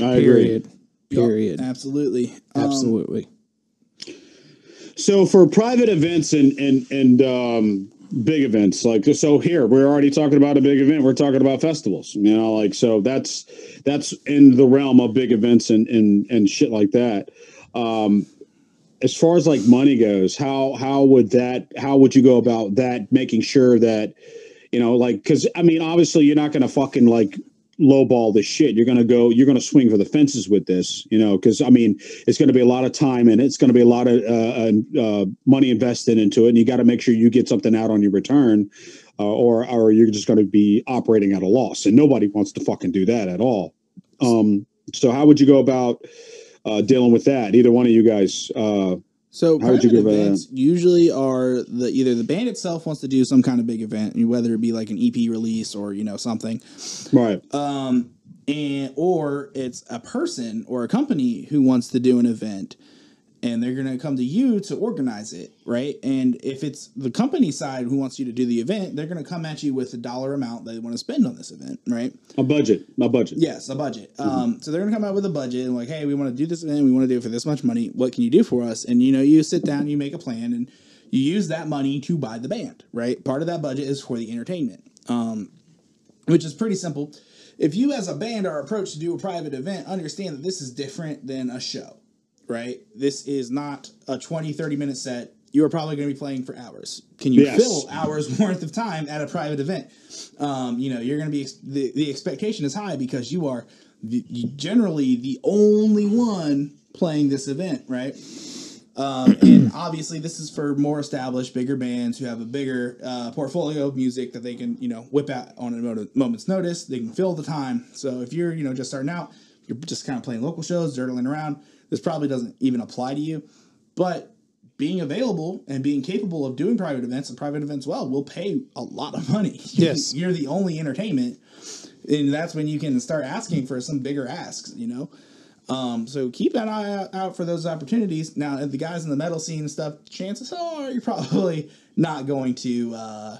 [0.00, 0.22] I agree.
[0.22, 0.68] Period.
[1.10, 1.60] Period.
[1.60, 3.28] absolutely Um, Absolutely.
[4.98, 7.92] So for private events and and and um,
[8.24, 11.04] big events, like so here we're already talking about a big event.
[11.04, 13.46] We're talking about festivals, you know, like so that's
[13.84, 17.30] that's in the realm of big events and and and shit like that.
[17.76, 18.26] Um,
[19.00, 22.74] as far as like money goes, how how would that how would you go about
[22.74, 23.12] that?
[23.12, 24.14] Making sure that
[24.72, 27.38] you know, like because I mean, obviously you're not going to fucking like
[27.80, 28.74] lowball this shit.
[28.74, 31.36] You're going to go, you're going to swing for the fences with this, you know,
[31.36, 33.74] because I mean, it's going to be a lot of time and it's going to
[33.74, 36.50] be a lot of uh, uh, money invested into it.
[36.50, 38.70] And you got to make sure you get something out on your return
[39.18, 41.86] uh, or, or you're just going to be operating at a loss.
[41.86, 43.74] And nobody wants to fucking do that at all.
[44.20, 46.04] Um, so how would you go about
[46.64, 47.54] uh, dealing with that?
[47.54, 48.50] Either one of you guys.
[49.30, 53.00] So How would you give a- events usually are the either the band itself wants
[53.02, 55.92] to do some kind of big event, whether it be like an EP release or
[55.92, 56.60] you know something,
[57.12, 57.42] right.
[57.54, 58.10] um,
[58.46, 62.76] and or it's a person or a company who wants to do an event,
[63.42, 65.96] and they're gonna come to you to organize it, right?
[66.02, 69.24] And if it's the company side who wants you to do the event, they're gonna
[69.24, 72.12] come at you with a dollar amount they want to spend on this event, right?
[72.36, 73.38] A budget, a budget.
[73.38, 74.12] Yes, a budget.
[74.18, 76.36] Um, so they're gonna come out with a budget and like, hey, we want to
[76.36, 76.84] do this event.
[76.84, 77.88] We want to do it for this much money.
[77.88, 78.84] What can you do for us?
[78.84, 80.70] And you know, you sit down, you make a plan, and
[81.10, 82.84] you use that money to buy the band.
[82.92, 83.22] Right.
[83.24, 85.50] Part of that budget is for the entertainment, um,
[86.26, 87.12] which is pretty simple.
[87.58, 90.60] If you as a band are approached to do a private event, understand that this
[90.60, 91.97] is different than a show.
[92.48, 92.80] Right.
[92.94, 96.44] This is not a 20, 30 minute set you are probably going to be playing
[96.44, 97.02] for hours.
[97.18, 97.56] Can you Yes.
[97.56, 99.88] fill hours worth of time at a private event?
[100.38, 103.66] Um, you know, you're going to be the, the expectation is high because you are
[104.02, 104.22] the,
[104.56, 108.14] generally the only one playing this event, right?
[108.96, 113.30] Um, and obviously, this is for more established, bigger bands who have a bigger uh,
[113.32, 116.84] portfolio of music that they can, you know, whip out on a moment's notice.
[116.84, 117.86] They can fill the time.
[117.94, 119.32] So if you're, you know, just starting out,
[119.66, 121.62] you're just kind of playing local shows, dirtling around.
[121.90, 123.42] This probably doesn't even apply to you.
[123.96, 124.34] But
[124.76, 128.60] being available and being capable of doing private events and private events well will pay
[128.76, 129.60] a lot of money.
[129.72, 130.14] Yes.
[130.14, 131.38] you're the only entertainment,
[132.08, 134.72] and that's when you can start asking for some bigger asks.
[134.76, 135.10] You know.
[135.68, 138.38] Um, so keep an eye out, for those opportunities.
[138.38, 142.26] Now, if the guys in the metal scene and stuff, chances are you're probably not
[142.26, 143.38] going to uh,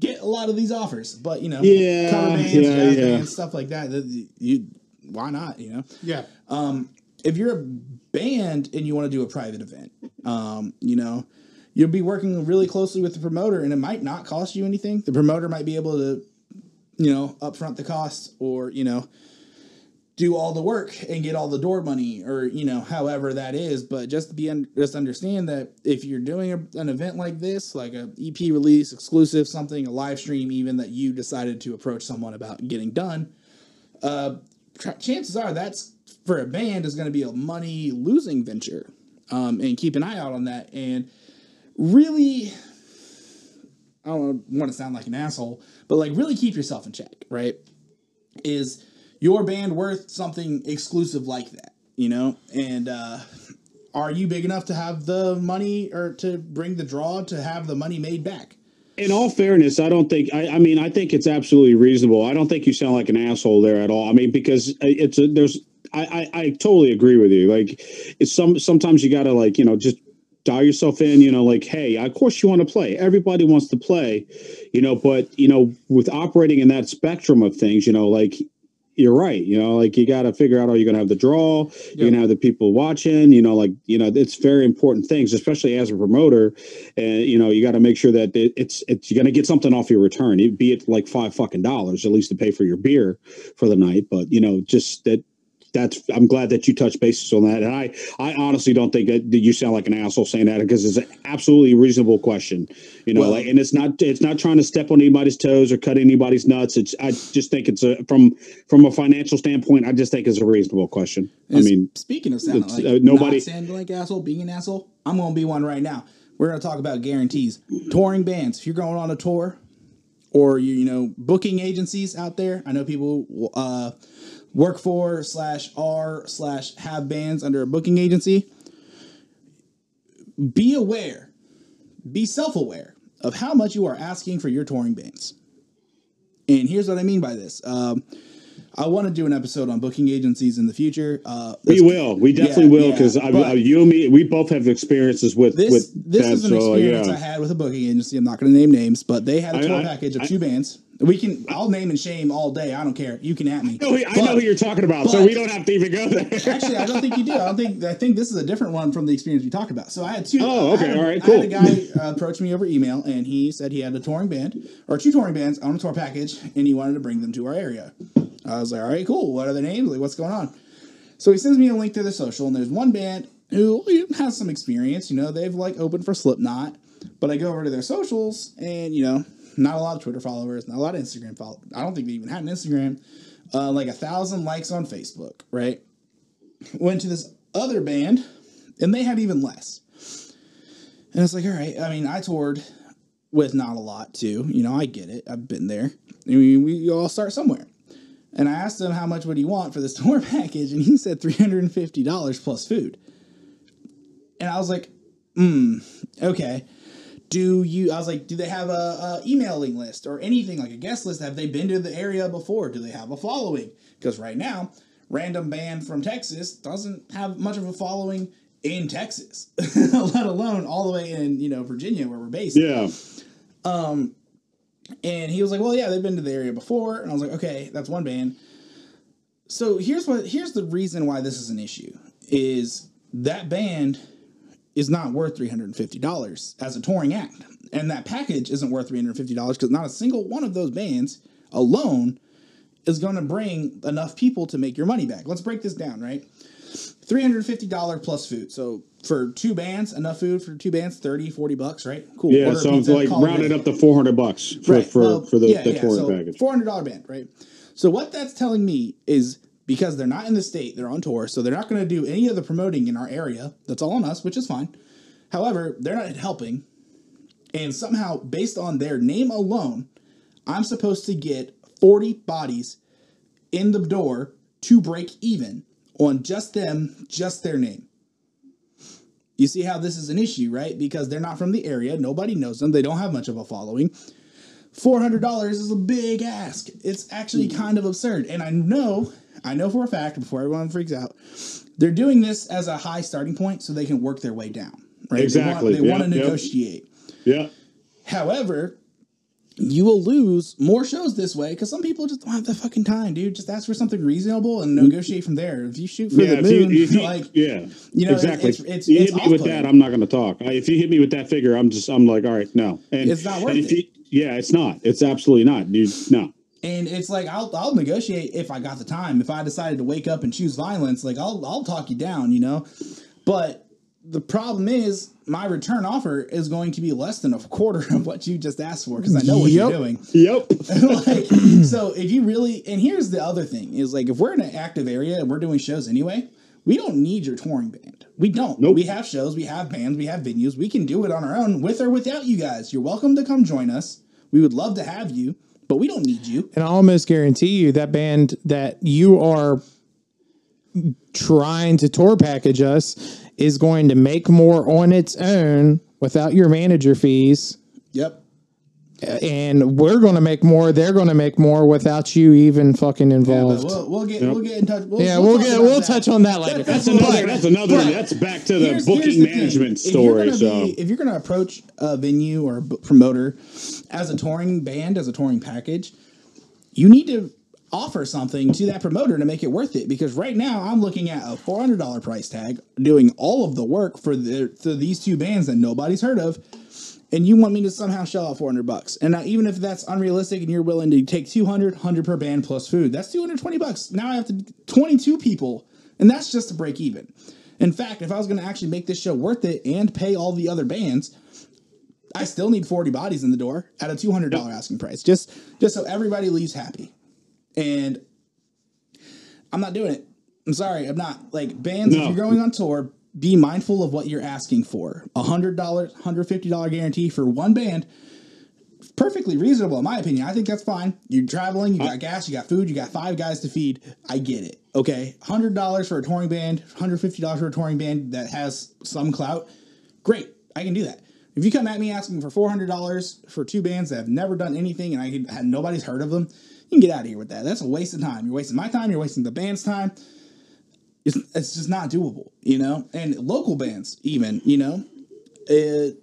[0.00, 1.14] get a lot of these offers.
[1.14, 3.00] But you know, Yeah, cover bands, yeah, yeah.
[3.16, 3.90] bands, stuff like that.
[3.90, 4.68] that You,
[5.02, 5.58] why not?
[5.60, 6.22] You know, Yeah.
[7.26, 9.90] If you're a band and you want to do a private event,
[10.24, 11.26] um, you know,
[11.74, 15.00] you'll be working really closely with the promoter, and it might not cost you anything.
[15.00, 16.24] The promoter might be able to,
[16.98, 19.08] you know, upfront the cost, or you know,
[20.14, 23.56] do all the work and get all the door money, or you know, however that
[23.56, 23.82] is.
[23.82, 27.74] But just be un- just understand that if you're doing a, an event like this,
[27.74, 32.04] like a EP release, exclusive, something, a live stream, even that you decided to approach
[32.04, 33.32] someone about getting done,
[34.78, 35.95] tr- chances are that's
[36.26, 38.90] for a band is going to be a money losing venture
[39.30, 41.08] um, and keep an eye out on that and
[41.78, 42.52] really
[44.04, 47.12] i don't want to sound like an asshole but like really keep yourself in check
[47.30, 47.56] right
[48.44, 48.84] is
[49.20, 53.18] your band worth something exclusive like that you know and uh
[53.94, 57.66] are you big enough to have the money or to bring the draw to have
[57.66, 58.56] the money made back
[58.96, 60.32] in all fairness, I don't think.
[60.32, 62.24] I, I mean, I think it's absolutely reasonable.
[62.24, 64.08] I don't think you sound like an asshole there at all.
[64.08, 65.58] I mean, because it's a, there's.
[65.96, 67.48] I, I I totally agree with you.
[67.48, 67.80] Like,
[68.20, 69.96] it's some sometimes you got to like you know just
[70.44, 71.20] dial yourself in.
[71.20, 72.96] You know, like hey, of course you want to play.
[72.96, 74.26] Everybody wants to play.
[74.72, 78.34] You know, but you know, with operating in that spectrum of things, you know, like
[78.96, 79.42] you're right.
[79.44, 81.70] You know, like you got to figure out are you going to have the draw?
[81.94, 83.30] You're going to have the people watching.
[83.30, 86.52] You know, like you know, it's very important things, especially as a promoter.
[86.96, 89.38] And you know, you got to make sure that it, it's it's you're going to
[89.38, 92.36] get something off your return, it, be it like five fucking dollars at least to
[92.36, 93.18] pay for your beer
[93.56, 94.06] for the night.
[94.10, 95.22] But you know, just that.
[95.72, 96.02] That's.
[96.14, 99.24] I'm glad that you touched bases on that, and I, I honestly don't think that,
[99.36, 102.66] you sound like an asshole saying that because it's an absolutely reasonable question,
[103.04, 103.20] you know.
[103.20, 105.98] Well- like, and it's not, it's not trying to step on anybody's toes or cut
[105.98, 106.76] anybody's nuts.
[106.76, 108.32] It's, I just think it's a from
[108.68, 111.30] from a financial standpoint, I just think it's a reasonable question.
[111.54, 115.18] I mean, speaking of sounding like uh, nobody- sounding like asshole, being an asshole, I'm
[115.18, 116.04] gonna be one right now.
[116.38, 117.60] We're gonna talk about guarantees.
[117.90, 118.58] Touring bands.
[118.60, 119.58] If you're going on a tour,
[120.32, 123.92] or you you know booking agencies out there, I know people uh,
[124.56, 128.48] work for slash are slash have bands under a booking agency.
[130.52, 131.30] Be aware,
[132.10, 135.34] be self aware of how much you are asking for your touring bands.
[136.48, 137.60] And here's what I mean by this.
[137.64, 138.02] Um,
[138.78, 141.20] I want to do an episode on booking agencies in the future.
[141.24, 144.68] Uh, we will, we definitely Yeah, will, because but- you and me, we both have
[144.68, 147.14] experiences with this with this that, is an so, experience yeah.
[147.14, 148.16] I had with a booking agency.
[148.18, 150.26] I'm not going to name names, but they had a tour I- package of I-
[150.26, 150.78] two bands.
[150.98, 151.44] We can.
[151.50, 152.72] I'll name and shame all day.
[152.72, 153.18] I don't care.
[153.20, 153.78] You can at me.
[153.82, 155.92] I know, who- I know who you're talking about, so we don't have to even
[155.92, 156.24] go there.
[156.54, 157.32] Actually, I don't think you do.
[157.34, 157.84] I don't think.
[157.84, 159.92] I think this is a different one from the experience we talked about.
[159.92, 160.38] So I had two.
[160.40, 163.26] Oh, okay, had, all right, I had a guy uh, approach me over email, and
[163.26, 166.40] he said he had a touring band or two touring bands on a tour package,
[166.42, 167.92] and he wanted to bring them to our area.
[168.46, 169.34] I was like, all right, cool.
[169.34, 169.90] What are their names?
[169.90, 170.54] Like, what's going on?
[171.18, 173.84] So he sends me a link to their social, and there's one band who
[174.16, 175.10] has some experience.
[175.10, 176.74] You know, they've like opened for Slipknot,
[177.20, 179.24] but I go over to their socials, and you know,
[179.56, 181.68] not a lot of Twitter followers, not a lot of Instagram followers.
[181.74, 183.00] I don't think they even had an Instagram.
[183.54, 185.80] Uh, like a thousand likes on Facebook, right?
[186.74, 188.24] Went to this other band,
[188.80, 189.80] and they had even less.
[191.12, 191.78] And it's like, all right.
[191.78, 192.62] I mean, I toured
[193.30, 194.44] with not a lot too.
[194.48, 195.24] You know, I get it.
[195.30, 195.92] I've been there.
[196.26, 197.66] I mean, we all start somewhere.
[198.34, 200.96] And I asked him how much would he want for this tour package, and he
[200.96, 202.98] said three hundred and fifty dollars plus food.
[204.40, 204.90] And I was like,
[205.34, 205.78] hmm,
[206.22, 206.64] okay.
[207.28, 207.92] Do you?
[207.92, 211.06] I was like, do they have a, a emailing list or anything like a guest
[211.06, 211.20] list?
[211.20, 212.68] Have they been to the area before?
[212.70, 213.70] Do they have a following?
[213.98, 214.70] Because right now,
[215.10, 218.28] random band from Texas doesn't have much of a following
[218.62, 222.56] in Texas, let alone all the way in you know Virginia where we're based.
[222.56, 222.88] yeah,
[223.64, 224.14] Um,
[225.02, 227.22] And he was like, "Well, yeah, they've been to the area before." And I was
[227.22, 228.36] like, "Okay, that's one band."
[229.48, 231.96] So here's what here's the reason why this is an issue
[232.28, 233.98] is that band
[234.76, 237.34] is not worth three hundred and fifty dollars as a touring act,
[237.72, 240.44] and that package isn't worth three hundred and fifty dollars because not a single one
[240.44, 242.20] of those bands alone
[242.84, 245.26] is going to bring enough people to make your money back.
[245.26, 246.24] Let's break this down, right?
[247.06, 248.52] $350 plus food.
[248.52, 252.06] So for two bands, enough food for two bands, 30, 40 bucks, right?
[252.18, 252.32] Cool.
[252.32, 254.86] Yeah, Order a so it's pizza, like rounded up to four hundred bucks for Right,
[254.86, 256.38] for, well, for the, yeah, the yeah, touring so package.
[256.38, 257.28] Four hundred dollar band, right?
[257.74, 261.26] So what that's telling me is because they're not in the state, they're on tour,
[261.28, 263.54] so they're not going to do any of the promoting in our area.
[263.66, 264.74] That's all on us, which is fine.
[265.32, 266.64] However, they're not helping,
[267.52, 269.88] and somehow, based on their name alone,
[270.46, 272.78] I'm supposed to get forty bodies
[273.50, 275.64] in the door to break even
[275.98, 277.88] on just them, just their name.
[279.36, 280.78] You see how this is an issue, right?
[280.78, 283.44] Because they're not from the area, nobody knows them, they don't have much of a
[283.44, 283.90] following.
[284.72, 286.68] Four hundred dollars is a big ask.
[286.84, 287.58] It's actually mm-hmm.
[287.58, 289.12] kind of absurd, and I know,
[289.44, 291.14] I know for a fact before everyone freaks out,
[291.78, 294.82] they're doing this as a high starting point so they can work their way down.
[295.10, 295.22] Right?
[295.22, 295.74] Exactly.
[295.74, 296.88] They want, Yep, to negotiate.
[297.24, 297.48] yeah,
[298.06, 298.78] However,
[299.58, 302.84] you will lose more shows this way because some people just don't have the fucking
[302.84, 303.34] time, dude.
[303.34, 305.64] Just ask for something reasonable and negotiate from there.
[305.64, 306.40] If you shoot for yeah.
[306.42, 308.50] the you, moon, if you, like yeah, you know, exactly.
[308.50, 310.38] it's- it's- you it's hit me with that, I'm not going to talk.
[310.42, 312.80] I- If you hit me with that figure, I'm just I'm like, all right, no.
[312.92, 313.70] And It's not worth it.
[313.70, 314.78] You, yeah, it's not.
[314.82, 315.68] It's absolutely not.
[315.68, 316.32] You no.
[316.62, 319.20] And it's like I'll I'll negotiate if I got the time.
[319.20, 322.32] If I decided to wake up and choose violence, like I'll I'll talk you down,
[322.32, 322.66] you know.
[323.24, 323.66] But
[324.04, 328.06] the problem is my return offer is going to be less than a quarter of
[328.06, 329.70] what you just asked for because I know what Yep.
[329.70, 329.98] you're doing.
[330.12, 330.46] Yep.
[331.06, 331.26] like
[331.64, 334.54] so if you really and here's the other thing is like if we're in an
[334.54, 336.28] active area and we're doing shows anyway,
[336.64, 338.06] we don't need your touring band.
[338.16, 338.58] We don't.
[338.60, 338.76] Nope.
[338.76, 340.56] We have shows, we have bands, we have venues.
[340.56, 342.72] We can do it on our own with or without you guys.
[342.72, 344.00] You're welcome to come join us.
[344.32, 345.34] We would love to have you,
[345.68, 346.50] but we don't need you.
[346.54, 349.60] And I almost guarantee you that band that you are
[351.14, 356.48] trying to tour package us is going to make more on its own without your
[356.48, 357.58] manager fees.
[357.92, 358.22] Yep.
[359.02, 360.72] Uh, and we're going to make more.
[360.72, 363.64] They're going to make more without you even fucking Yeah, involved.
[363.64, 364.84] we'll, we'll get we'll get in touch.
[364.84, 365.86] We'll, Yeah, we'll talk get we'll that.
[365.86, 366.62] touch on that later.
[366.62, 367.20] That's That's another.
[367.22, 367.76] But- that's another.
[367.76, 370.24] but that's back to the Here's- booking here's the management If you're story.
[370.26, 373.36] gonna So be- if you're going to approach a venue or a b- promoter
[373.90, 375.92] as a touring band, as a touring package,
[376.72, 377.30] you need to
[377.72, 379.88] offer something to that promoter to make it worth it.
[379.88, 383.56] Because right now, I'm looking at a four hundred dollar price tag, doing all of
[383.56, 386.38] the work for the for these two bands that nobody's heard of.
[387.12, 388.96] And you want me to somehow shell out 400 bucks.
[388.96, 392.44] And now, even if that's unrealistic and you're willing to take 200, 100 per band
[392.44, 393.92] plus food, that's 220 bucks.
[393.92, 397.12] Now I have to 22 people, and that's just to break even.
[397.60, 400.16] In fact, if I was going to actually make this show worth it and pay
[400.16, 401.16] all the other bands,
[402.14, 405.02] I still need 40 bodies in the door at a $200 asking price.
[405.02, 406.92] Just just so everybody leaves happy.
[407.56, 408.00] And
[409.52, 410.06] I'm not doing it.
[410.46, 411.32] I'm sorry, I'm not.
[411.32, 415.06] Like bands, if you're going on tour, be mindful of what you're asking for.
[415.16, 417.86] A hundred dollar, hundred fifty dollar guarantee for one band,
[418.96, 420.26] perfectly reasonable in my opinion.
[420.26, 420.96] I think that's fine.
[421.08, 423.80] You're traveling, you got gas, you got food, you got five guys to feed.
[424.08, 424.60] I get it.
[424.74, 428.28] Okay, hundred dollars for a touring band, hundred fifty dollars for a touring band that
[428.30, 429.48] has some clout.
[430.02, 431.00] Great, I can do that.
[431.34, 434.08] If you come at me asking for four hundred dollars for two bands that have
[434.08, 436.28] never done anything and I can, nobody's heard of them,
[436.68, 437.44] you can get out of here with that.
[437.44, 438.26] That's a waste of time.
[438.26, 438.90] You're wasting my time.
[438.90, 439.92] You're wasting the band's time
[441.06, 442.88] it's, it's just not doable, you know.
[442.92, 444.84] And local bands, even, you know,
[445.48, 445.94] uh,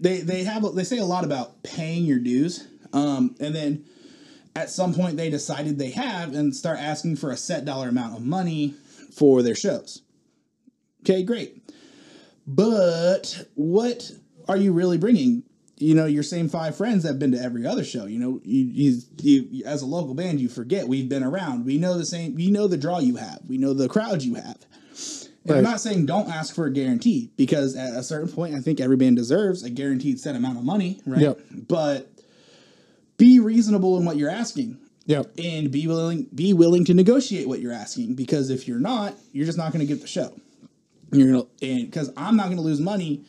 [0.00, 3.84] they they have they say a lot about paying your dues, um, and then
[4.56, 8.16] at some point they decided they have and start asking for a set dollar amount
[8.16, 8.74] of money
[9.12, 10.02] for their shows.
[11.02, 11.62] Okay, great,
[12.44, 14.10] but what
[14.48, 15.44] are you really bringing?
[15.80, 18.06] You know, your same five friends that have been to every other show.
[18.06, 21.64] You know, you, you, you as a local band, you forget we've been around.
[21.64, 22.34] We know the same.
[22.34, 23.40] We know the draw you have.
[23.48, 24.58] We know the crowd you have.
[25.46, 28.60] And I'm not saying don't ask for a guarantee because at a certain point, I
[28.60, 31.20] think every band deserves a guaranteed set amount of money, right?
[31.20, 31.40] Yep.
[31.68, 32.10] But
[33.16, 35.38] be reasonable in what you're asking Yep.
[35.38, 39.46] and be willing be willing to negotiate what you're asking because if you're not, you're
[39.46, 40.38] just not going to get the show.
[41.12, 43.24] You're gonna and because I'm not going to lose money,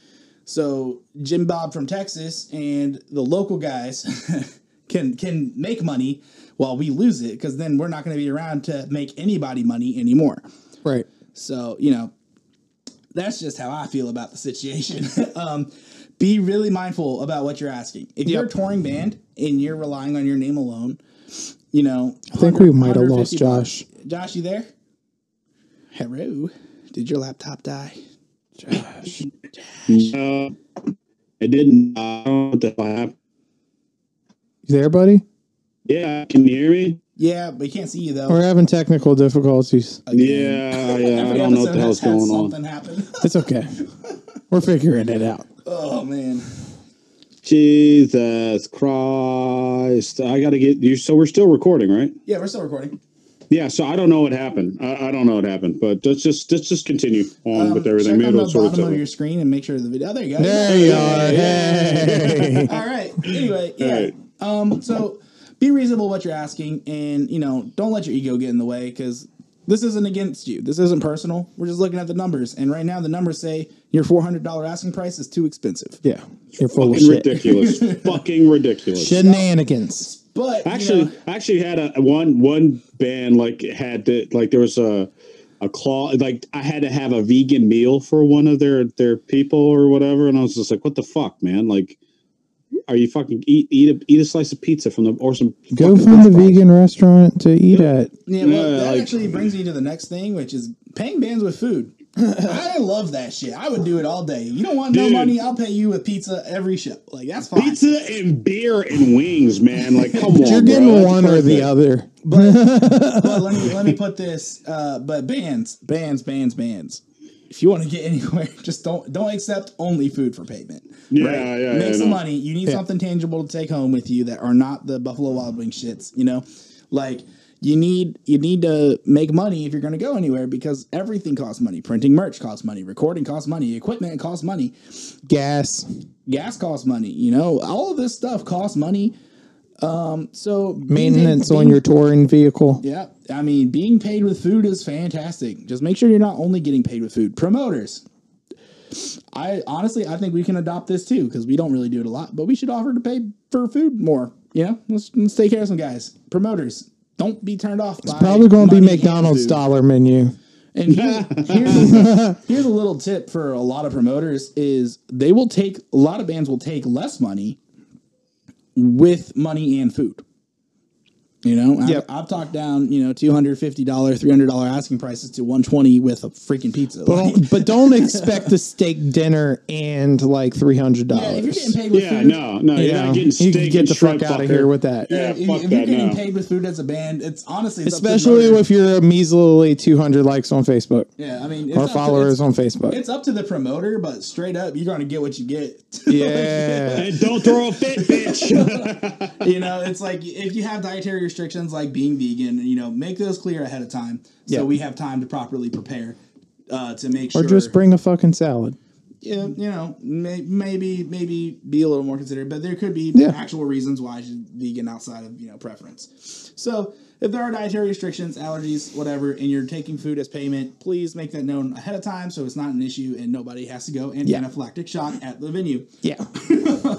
[0.49, 4.59] so Jim Bob from Texas and the local guys
[4.89, 6.23] can can make money
[6.57, 9.63] while we lose it because then we're not going to be around to make anybody
[9.63, 10.41] money anymore.
[10.83, 11.05] Right.
[11.33, 12.11] So, you know,
[13.13, 15.05] that's just how I feel about the situation.
[15.35, 15.71] um,
[16.17, 18.11] be really mindful about what you're asking.
[18.15, 20.99] If you're a touring band and you're relying on your name alone,
[21.71, 23.83] you know, I think we might have lost Josh.
[23.83, 24.05] bucks.
[24.07, 24.65] Josh, you there?
[25.91, 26.49] Hello.
[26.91, 27.93] Did your laptop die?
[28.57, 29.21] Josh.
[29.57, 30.49] Uh,
[31.41, 31.97] I didn't.
[31.97, 33.17] I don't know what the hell happened.
[34.63, 35.23] You there, buddy?
[35.85, 36.99] Yeah, can you hear me?
[37.15, 38.29] Yeah, but you can't see you though.
[38.29, 40.01] We're having technical difficulties.
[40.07, 40.19] Again.
[40.19, 41.29] Yeah, yeah.
[41.31, 42.51] I don't know what the hell's has had going on.
[42.51, 43.07] Something happen.
[43.23, 43.67] It's okay.
[44.49, 45.45] We're figuring it out.
[45.65, 46.41] Oh man.
[47.41, 50.19] Jesus Christ!
[50.21, 50.95] I got to get you.
[50.95, 52.11] So we're still recording, right?
[52.25, 52.99] Yeah, we're still recording.
[53.49, 54.77] Yeah, so I don't know what happened.
[54.81, 57.87] I, I don't know what happened, but let's just let's just continue on Um, with
[57.87, 58.13] everything.
[58.13, 59.89] Check Maybe on it'll the sort bottom of itself your screen and make sure the
[59.89, 60.09] video.
[60.09, 60.43] Oh, there you go.
[60.43, 61.27] There you are.
[61.29, 62.67] Hey.
[62.71, 63.13] All right.
[63.25, 63.87] Anyway, yeah.
[63.87, 64.15] Alright.
[64.41, 64.81] Um.
[64.81, 65.19] So
[65.59, 68.65] be reasonable what you're asking, and you know, don't let your ego get in the
[68.65, 69.27] way because
[69.67, 70.61] this isn't against you.
[70.61, 71.49] This isn't personal.
[71.57, 74.43] We're just looking at the numbers, and right now the numbers say your four hundred
[74.43, 75.99] dollar asking price is too expensive.
[76.03, 76.21] Yeah,
[76.59, 77.25] you're full of shit.
[77.25, 77.79] ridiculous.
[78.03, 79.07] Fucking ridiculous.
[79.07, 80.23] Shenanigans.
[80.33, 84.59] But you Actually, know, actually had a one one band like had to like there
[84.59, 85.09] was a
[85.61, 89.17] a claw like I had to have a vegan meal for one of their their
[89.17, 91.67] people or whatever, and I was just like, what the fuck, man?
[91.67, 91.97] Like,
[92.87, 95.53] are you fucking eat eat a eat a slice of pizza from the or some
[95.75, 98.11] Go fucking find a vegan restaurant to eat at.
[98.27, 101.19] yeah, well, Yeah, that like- actually brings me to the next thing, which is paying
[101.19, 101.93] bands with food.
[102.17, 103.53] I love that shit.
[103.53, 104.43] I would do it all day.
[104.43, 105.39] You don't want no money?
[105.39, 106.97] I'll pay you with pizza every show.
[107.11, 107.61] Like that's fine.
[107.61, 109.95] Pizza and beer and wings, man.
[109.95, 112.09] Like, come on, You're getting That's one or the other.
[112.25, 112.39] but
[113.41, 114.61] let me let me put this.
[114.67, 117.03] Uh, but bands, bands, bands, bands.
[117.49, 120.83] If you want to get anywhere, just don't don't accept only food for payment.
[121.09, 122.15] Yeah, yeah, Make yeah, some no.
[122.17, 122.35] money.
[122.35, 122.75] You need Yeah.
[122.75, 126.11] something tangible to take home with you that are not the Buffalo Wild Wing shits.
[126.15, 126.43] You know,
[126.91, 127.21] like
[127.61, 131.35] you need you need to make money if you're going to go anywhere because everything
[131.35, 131.81] costs money.
[131.81, 132.83] Printing merch costs money.
[132.83, 133.75] Recording costs money.
[133.75, 134.73] Equipment costs money.
[135.27, 135.83] Gas.
[136.29, 137.09] Gas costs money.
[137.09, 139.15] You know, all of this stuff costs money.
[139.81, 142.81] Um, so Maintenance paid- on being your touring vehicle.
[142.83, 145.65] yeah, I mean, being paid with food is fantastic.
[145.67, 147.37] Just make sure you're not only getting paid with food.
[147.37, 148.05] Promoters.
[149.33, 152.05] I honestly, I think we can adopt this too because we don't really do it
[152.05, 154.33] a lot, but we should offer to pay for food more.
[154.53, 156.09] You know, let's, let's take care of some guys.
[156.31, 157.99] Promoters, don't be turned off.
[157.99, 160.31] It's Probably going to be McDonald's dollar menu.
[160.73, 161.91] And here, here's,
[162.47, 166.21] here's a little tip for a lot of promoters: is they will take a lot
[166.21, 167.59] of bands will take less money
[168.75, 170.23] with money and food.
[171.49, 174.67] You know, I've, I've talked down you know two hundred fifty dollar, three hundred dollar
[174.67, 177.03] asking prices to one twenty with a freaking pizza.
[177.05, 181.43] But Like, don't, but don't expect a steak dinner and like three hundred yeah, if
[181.45, 181.75] you're getting dollars.
[181.75, 183.87] paid with Yeah, food, no, no, You you're know, not getting you can get and
[183.87, 185.07] the fuck out of here with that.
[185.09, 186.13] Yeah, if, fuck if you're that getting now.
[186.13, 188.59] paid with food as a band, it's honestly it's up to the Especially promoter.
[188.61, 191.87] if you're a measly two hundred likes on Facebook yeah, I mean, it's or up
[191.89, 192.93] to- followers it's- on Facebook.
[192.93, 195.81] It's up to the promoter, but straight up, you're going to get what you get.
[196.09, 196.99] Yeah.
[197.01, 198.49] And don't throw a fit, bitch.
[199.47, 203.17] you know, it's like if you have dietary restrictions like being vegan, you know, make
[203.17, 204.63] those clear ahead of time so Yeah.
[204.63, 206.15] we have time to properly prepare
[206.69, 207.43] uh, to make Or sure.
[207.45, 208.77] Or just bring a fucking salad.
[209.21, 213.11] yeah, you know, may, maybe maybe be a little more considerate, but there could be
[213.15, 213.29] Yeah.
[213.35, 216.51] actual reasons why she's vegan outside of you know preference.
[216.55, 221.15] So if there are dietary restrictions, allergies, whatever, and you're taking food as payment, please
[221.15, 223.91] make that known ahead of time so it's not an issue and nobody has to
[223.91, 224.39] go and Yeah.
[224.41, 225.85] anaphylactic shock at the venue.
[226.01, 226.15] Yeah.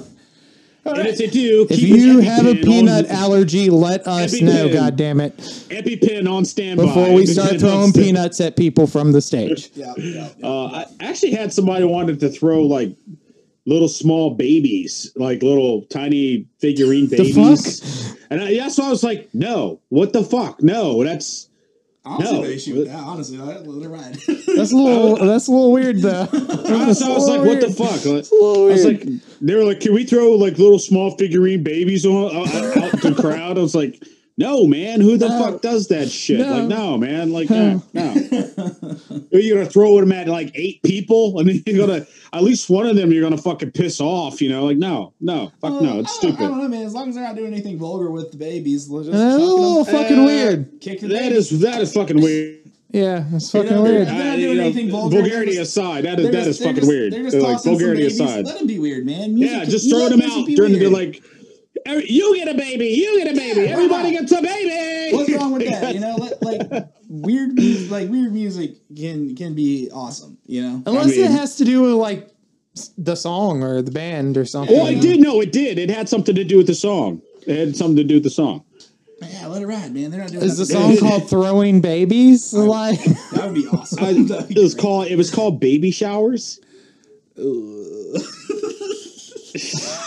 [0.84, 4.42] and if they do, If you have a peanut on, allergy, let us EpiPen.
[4.42, 8.56] know, God damn it, EpiPen on standby before we start EpiPen on throwing peanuts at
[8.56, 9.70] people from the stage.
[9.74, 10.28] Yeah, yeah.
[10.38, 10.46] yeah.
[10.46, 10.66] Uh,
[11.00, 12.96] I actually had somebody wanted to throw like
[13.66, 18.16] little small babies, like little tiny figurine The babies.
[18.30, 20.62] And I, that's why I was like, no, what the fuck?
[20.62, 21.49] No, that's
[22.04, 22.42] I don't see No.
[22.46, 22.96] the issue with that.
[22.96, 24.14] Honestly, let let it ride.
[24.56, 25.16] That's a little.
[25.26, 26.26] That's a little weird, though.
[26.32, 26.74] so
[27.12, 28.06] I was like, what the fuck?
[28.06, 29.06] I little was like,
[29.42, 33.00] they were like, can we throw like little small figurine babies on uh, out, out
[33.02, 33.58] the crowd?
[33.58, 34.02] I was like,
[34.40, 36.40] no, man, who the fuck does that shit?
[36.40, 36.52] No.
[36.58, 38.14] Like, no, man, like, no, no.
[39.32, 42.86] you're gonna throw them at like eight people, and mean, you're gonna at least one
[42.86, 44.64] of them you're gonna fucking piss off, you know?
[44.64, 46.38] Like, no, no, fuck no, it's I don't- I stupid.
[46.38, 46.86] don't know, man.
[46.86, 49.38] As long as they're not doing anything vulgar with the babies, let's just That's a
[49.38, 50.80] chuck little them, fucking Uh, weird.
[50.80, 51.52] kick the That babies.
[51.52, 52.56] is that is fucking weird.
[52.92, 54.08] Yeah, that's You fucking know, weird.
[54.08, 55.20] They're not Uh, doing know, anything vulgar.
[55.20, 57.12] vulgarity just- aside, that is they're that just- is they're fucking just- weird.
[57.12, 58.46] They're just They're like vulgarity aside.
[58.46, 59.34] Let them be weird, man.
[59.34, 61.22] Music, Yeah, just you throw them out be during the like.
[61.90, 62.86] "Every- You get a baby.
[62.88, 63.62] You get a baby.
[63.62, 64.20] Yeah, Everybody not?
[64.20, 65.16] gets a baby.
[65.16, 65.94] What's wrong with that?
[66.00, 70.38] You know, like weird, mu- like weird music can can be awesome.
[70.46, 72.28] You know, Unless I mean- it has to do with like
[72.96, 74.76] the song or the band or something.
[74.76, 75.20] Well, it did.
[75.20, 75.78] No, it did.
[75.78, 77.20] It had something to do with the song.
[77.46, 78.64] It had something to do with the song.
[79.22, 80.10] yeah, let it ride, man.
[80.10, 82.54] They're not doing Is the song called "Throwing Babies"?
[82.54, 84.04] Like, That would be awesome.
[84.04, 84.82] I, That'd be it was great.
[84.82, 85.06] called.
[85.08, 86.60] It was called baby showers.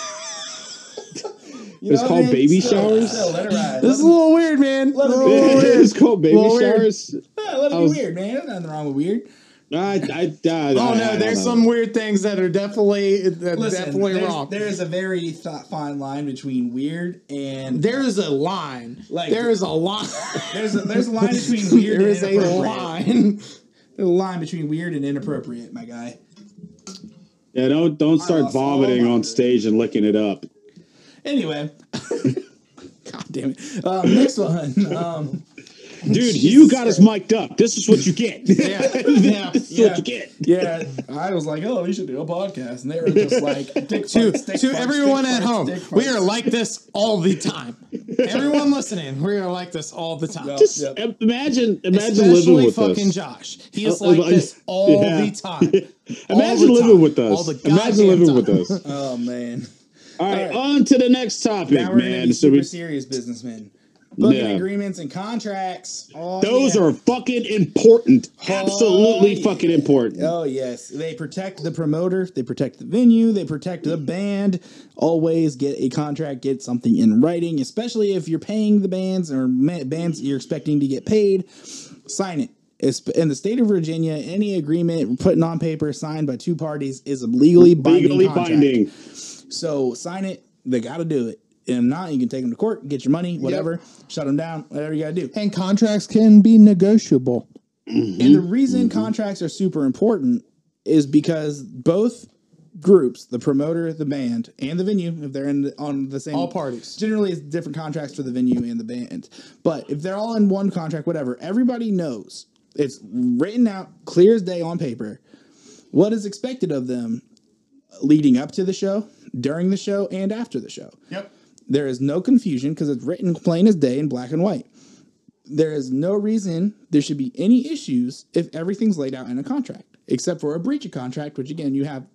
[1.84, 3.12] You it's know, called man, baby still- showers?
[3.12, 3.82] Still, let it ride.
[3.82, 4.94] this is a little weird, man.
[4.94, 5.64] Let A it weird.
[5.82, 6.78] it's called baby Well, weird.
[6.78, 7.16] showers.
[7.38, 8.34] yeah, let it I be was- weird, man.
[8.36, 9.22] There's nothing wrong with weird.
[9.74, 10.76] I, I, I, I, Oh I no,
[11.08, 14.50] don't there's some weird things that are definitely that Listen, definitely there's, wrong.
[14.50, 19.04] there is a very th- fine line between weird and There is a line.
[19.10, 20.06] Like- there is a line.
[20.54, 22.78] there's a, there's a line between weird there and is a inappropriate.
[22.78, 23.36] line.
[23.98, 26.20] There's a line between weird and inappropriate, my guy.
[27.54, 30.46] Yeah, don't don't start vomiting on stage and licking it up.
[31.26, 31.70] Anyway,
[33.12, 33.86] God damn it.
[33.86, 34.96] Um, next one.
[34.96, 35.44] Um,
[36.06, 37.56] Dude, you got us mic'd up.
[37.56, 38.42] This is what you get.
[38.50, 39.52] Yeah, yeah.
[39.52, 39.88] this is Yeah.
[39.88, 40.34] what you get.
[40.42, 43.68] Yeah, I was like, oh, we should do a podcast, and they were just like,
[43.74, 46.44] dick to farts, dick to farts, everyone dick at farts, home, dick we are like
[46.44, 47.78] this all the time.
[48.20, 50.46] everyone listening, we are like this all the time.
[50.50, 50.58] Yeah.
[50.58, 50.98] Just Yep.
[51.22, 53.16] imagine, imagine Especially living with fucking us.
[53.16, 53.58] Josh.
[53.72, 55.22] He is Uh, like uh, this all yeah.
[55.22, 55.72] the time.
[56.30, 57.02] Imagine the living time.
[57.02, 57.46] with All us.
[57.62, 58.82] the Imagine goddamn living with us.
[58.84, 59.68] Oh man.
[60.20, 60.56] All right, right.
[60.56, 62.28] on to the next topic, Now we're man.
[62.28, 63.72] be So super we, serious businessmen.
[64.16, 64.50] Booking Yeah.
[64.50, 66.08] agreements and contracts.
[66.14, 66.84] Oh, those yeah.
[66.84, 68.30] are fucking important.
[68.48, 69.44] Oh, Absolutely yeah.
[69.44, 70.22] fucking important.
[70.22, 74.60] Oh yes, they protect the promoter, they protect the venue, they protect the band.
[74.98, 79.48] Always get a contract, get something in writing, especially if you're paying the bands or
[79.48, 81.46] bands you're expecting to get paid.
[82.06, 82.50] Sign it.
[83.16, 87.22] In the state of Virginia, any agreement putting on paper signed by two parties is
[87.24, 88.50] a legally binding Legally contract.
[88.52, 88.92] binding.
[89.54, 90.46] So sign it.
[90.66, 91.40] They got to do it.
[91.68, 93.80] And if not, you can take them to court, get your money, whatever,
[94.10, 95.30] shut them down, whatever you got to do.
[95.36, 97.48] And contracts can be negotiable.
[97.88, 100.44] And the reason contracts are super important
[100.86, 102.26] is because both
[102.80, 106.36] groups, the promoter, the band, and the venue, if they're in the, on the same
[106.36, 106.96] All parties.
[106.96, 109.30] generally it's different contracts for the venue and the band.
[109.64, 114.42] But if they're all in one contract, whatever, everybody knows it's written out clear as
[114.42, 115.22] day on paper
[115.92, 117.22] what is expected of them
[118.02, 119.08] leading up to the show,
[119.40, 120.90] during the show, and after the show.
[121.10, 121.32] Yep.
[121.68, 124.66] There is no confusion because it's written plain as day in black and white.
[125.46, 129.44] There is no reason there should be any issues if everything's laid out in a
[129.44, 132.06] contract, except for a breach of contract, which again you have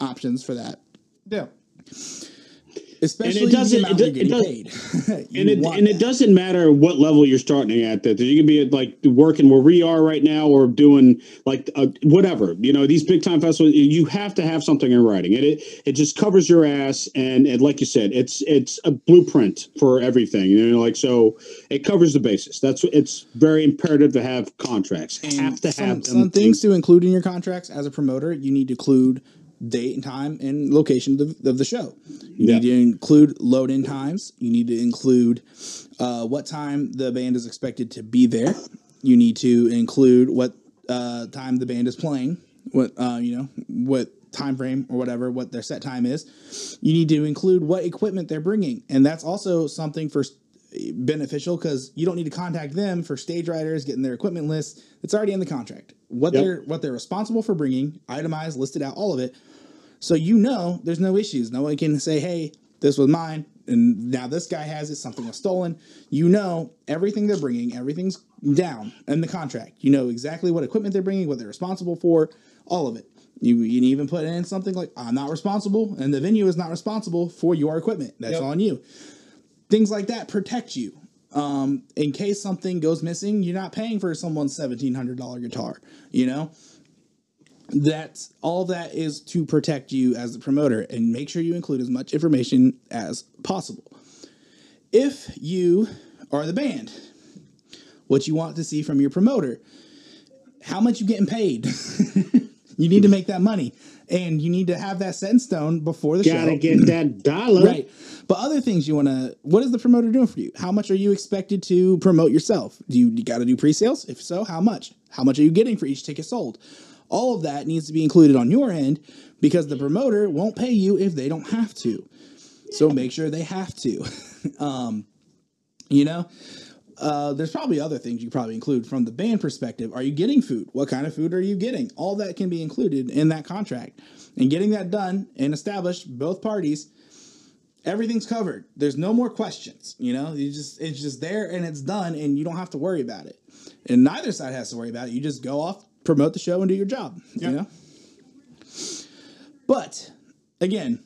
[0.00, 0.80] options for that,
[1.28, 1.46] Yeah.
[3.02, 4.72] Especially doesn't- the amount it does- paid.
[5.36, 8.02] And it, and it doesn't matter what level you're starting at.
[8.02, 11.70] That you can be at like working where we are right now, or doing like
[11.76, 12.54] uh, whatever.
[12.58, 13.74] You know, these big time festivals.
[13.74, 15.34] You have to have something in writing.
[15.34, 18.90] and it, it just covers your ass, and, and like you said, it's it's a
[18.90, 20.44] blueprint for everything.
[20.50, 21.38] You know, like so,
[21.70, 22.60] it covers the basis.
[22.60, 25.18] That's it's very imperative to have contracts.
[25.36, 28.32] have to some, have some things to include in your contracts as a promoter.
[28.32, 29.22] You need to include
[29.66, 31.94] date and time and location of the, of the show.
[32.08, 32.54] You Yeah.
[32.58, 34.32] need to include load in times.
[34.38, 35.42] You need to include
[35.98, 38.54] uh, what time the band is expected to be there.
[39.02, 40.54] You need to include what
[40.88, 42.38] uh, time the band is playing.
[42.72, 46.78] What uh, you know, what time frame or whatever, what their set time is.
[46.82, 50.24] You need to include what equipment they're bringing, and that's also something for
[50.92, 54.82] beneficial because you don't need to contact them for stage writers getting their equipment list.
[55.02, 55.94] It's already in the contract.
[56.08, 56.42] What Yep.
[56.42, 59.34] they're what they're responsible for bringing, itemized, listed out, all of it.
[60.00, 61.50] So you know there's no issues.
[61.50, 64.96] No one can say, "Hey, this was mine," and now this guy has it.
[64.96, 65.76] Something was stolen.
[66.10, 67.74] You know everything they're bringing.
[67.76, 68.18] Everything's
[68.54, 69.72] down in the contract.
[69.80, 72.30] You know exactly what equipment they're bringing, what they're responsible for,
[72.66, 73.08] all of it.
[73.40, 76.56] You, you can even put in something like, "I'm not responsible," and the venue is
[76.56, 78.14] not responsible for your equipment.
[78.20, 78.42] That's Yep.
[78.42, 78.80] on you
[79.68, 80.96] things like that protect you.
[81.32, 85.80] Um, in case something goes missing, you're not paying for someone's seventeen hundred dollar guitar.
[86.10, 86.50] You know,
[87.68, 91.80] that's all that is to protect you as the promoter, and make sure you include
[91.80, 93.84] as much information as possible.
[94.92, 95.88] If you
[96.32, 96.92] are the band,
[98.06, 99.60] what you want to see from your promoter,
[100.62, 101.66] how much you getting paid.
[102.76, 103.74] you need to make that money,
[104.08, 106.32] and you need to have that set in stone before the show.
[106.32, 107.64] Gotta get that dollar.
[107.64, 107.90] Right.
[108.28, 110.50] But other things you want to, what is the promoter doing for you?
[110.56, 112.76] How much are you expected to promote yourself?
[112.88, 114.04] Do you, you got to do pre sales?
[114.06, 114.94] If so, how much?
[115.10, 116.58] How much are you getting for each ticket sold?
[117.08, 119.00] All of that needs to be included on your end
[119.40, 122.08] because the promoter won't pay you if they don't have to.
[122.70, 124.04] So make sure they have to.
[124.58, 125.06] um,
[125.88, 126.28] you know,
[126.98, 129.92] uh, there's probably other things you probably include from the band perspective.
[129.94, 130.68] Are you getting food?
[130.72, 131.90] What kind of food are you getting?
[131.96, 134.00] All that can be included in that contract.
[134.36, 136.88] And getting that done and established, both parties,
[137.86, 138.66] everything's covered.
[138.76, 139.94] There's no more questions.
[139.98, 142.78] You know, you just it's just there and it's done, and you don't have to
[142.78, 143.38] worry about it.
[143.86, 145.12] And neither side has to worry about it.
[145.12, 147.20] You just go off, promote the show, and do your job.
[147.34, 147.66] You know.
[149.66, 150.10] But
[150.60, 151.02] again,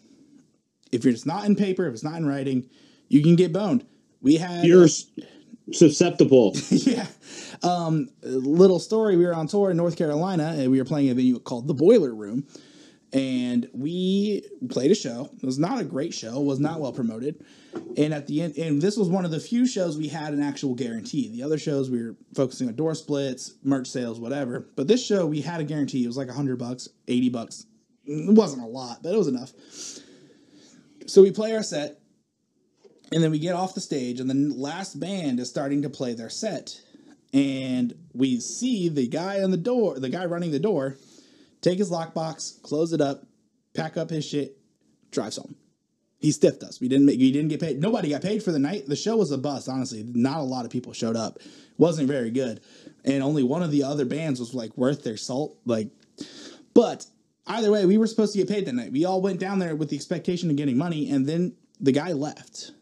[0.92, 2.68] if you're just not in paper, if it's not in writing,
[3.08, 3.86] you can get boned.
[4.20, 4.88] We had You're
[5.72, 6.54] susceptible.
[6.70, 7.06] yeah.
[7.62, 9.16] Um, little story.
[9.16, 11.74] We were on tour in North Carolina and we were playing a venue called the
[11.74, 12.46] Boiler Room.
[13.12, 15.30] And we played a show.
[15.36, 17.44] It was not a great show, was not well promoted.
[17.96, 20.42] And at the end, and this was one of the few shows we had an
[20.42, 21.28] actual guarantee.
[21.28, 24.68] The other shows we were focusing on door splits, merch sales, whatever.
[24.76, 26.04] But this show we had a guarantee.
[26.04, 27.66] It was like hundred bucks, eighty bucks.
[28.04, 29.52] It wasn't a lot, but it was enough.
[31.06, 32.00] So we play our set,
[33.10, 36.14] and then we get off the stage, and the last band is starting to play
[36.14, 36.80] their set.
[37.32, 40.96] And we see the guy on the door, the guy running the door,
[41.60, 43.26] take his lockbox, close it up,
[43.74, 44.58] pack up his shit,
[45.10, 45.54] drives home.
[46.18, 46.80] He stiffed us.
[46.80, 47.80] We didn't make, we didn't get paid.
[47.80, 48.86] Nobody got paid for the night.
[48.86, 50.04] The show was a bust, honestly.
[50.06, 51.38] Not a lot of people showed up.
[51.78, 52.60] wasn't very good,
[53.04, 55.56] and only one of the other bands was like worth their salt.
[55.64, 55.88] Like,
[56.74, 57.06] but
[57.46, 58.92] either way, we were supposed to get paid that night.
[58.92, 62.12] We all went down there with the expectation of getting money, and then the guy
[62.12, 62.72] left.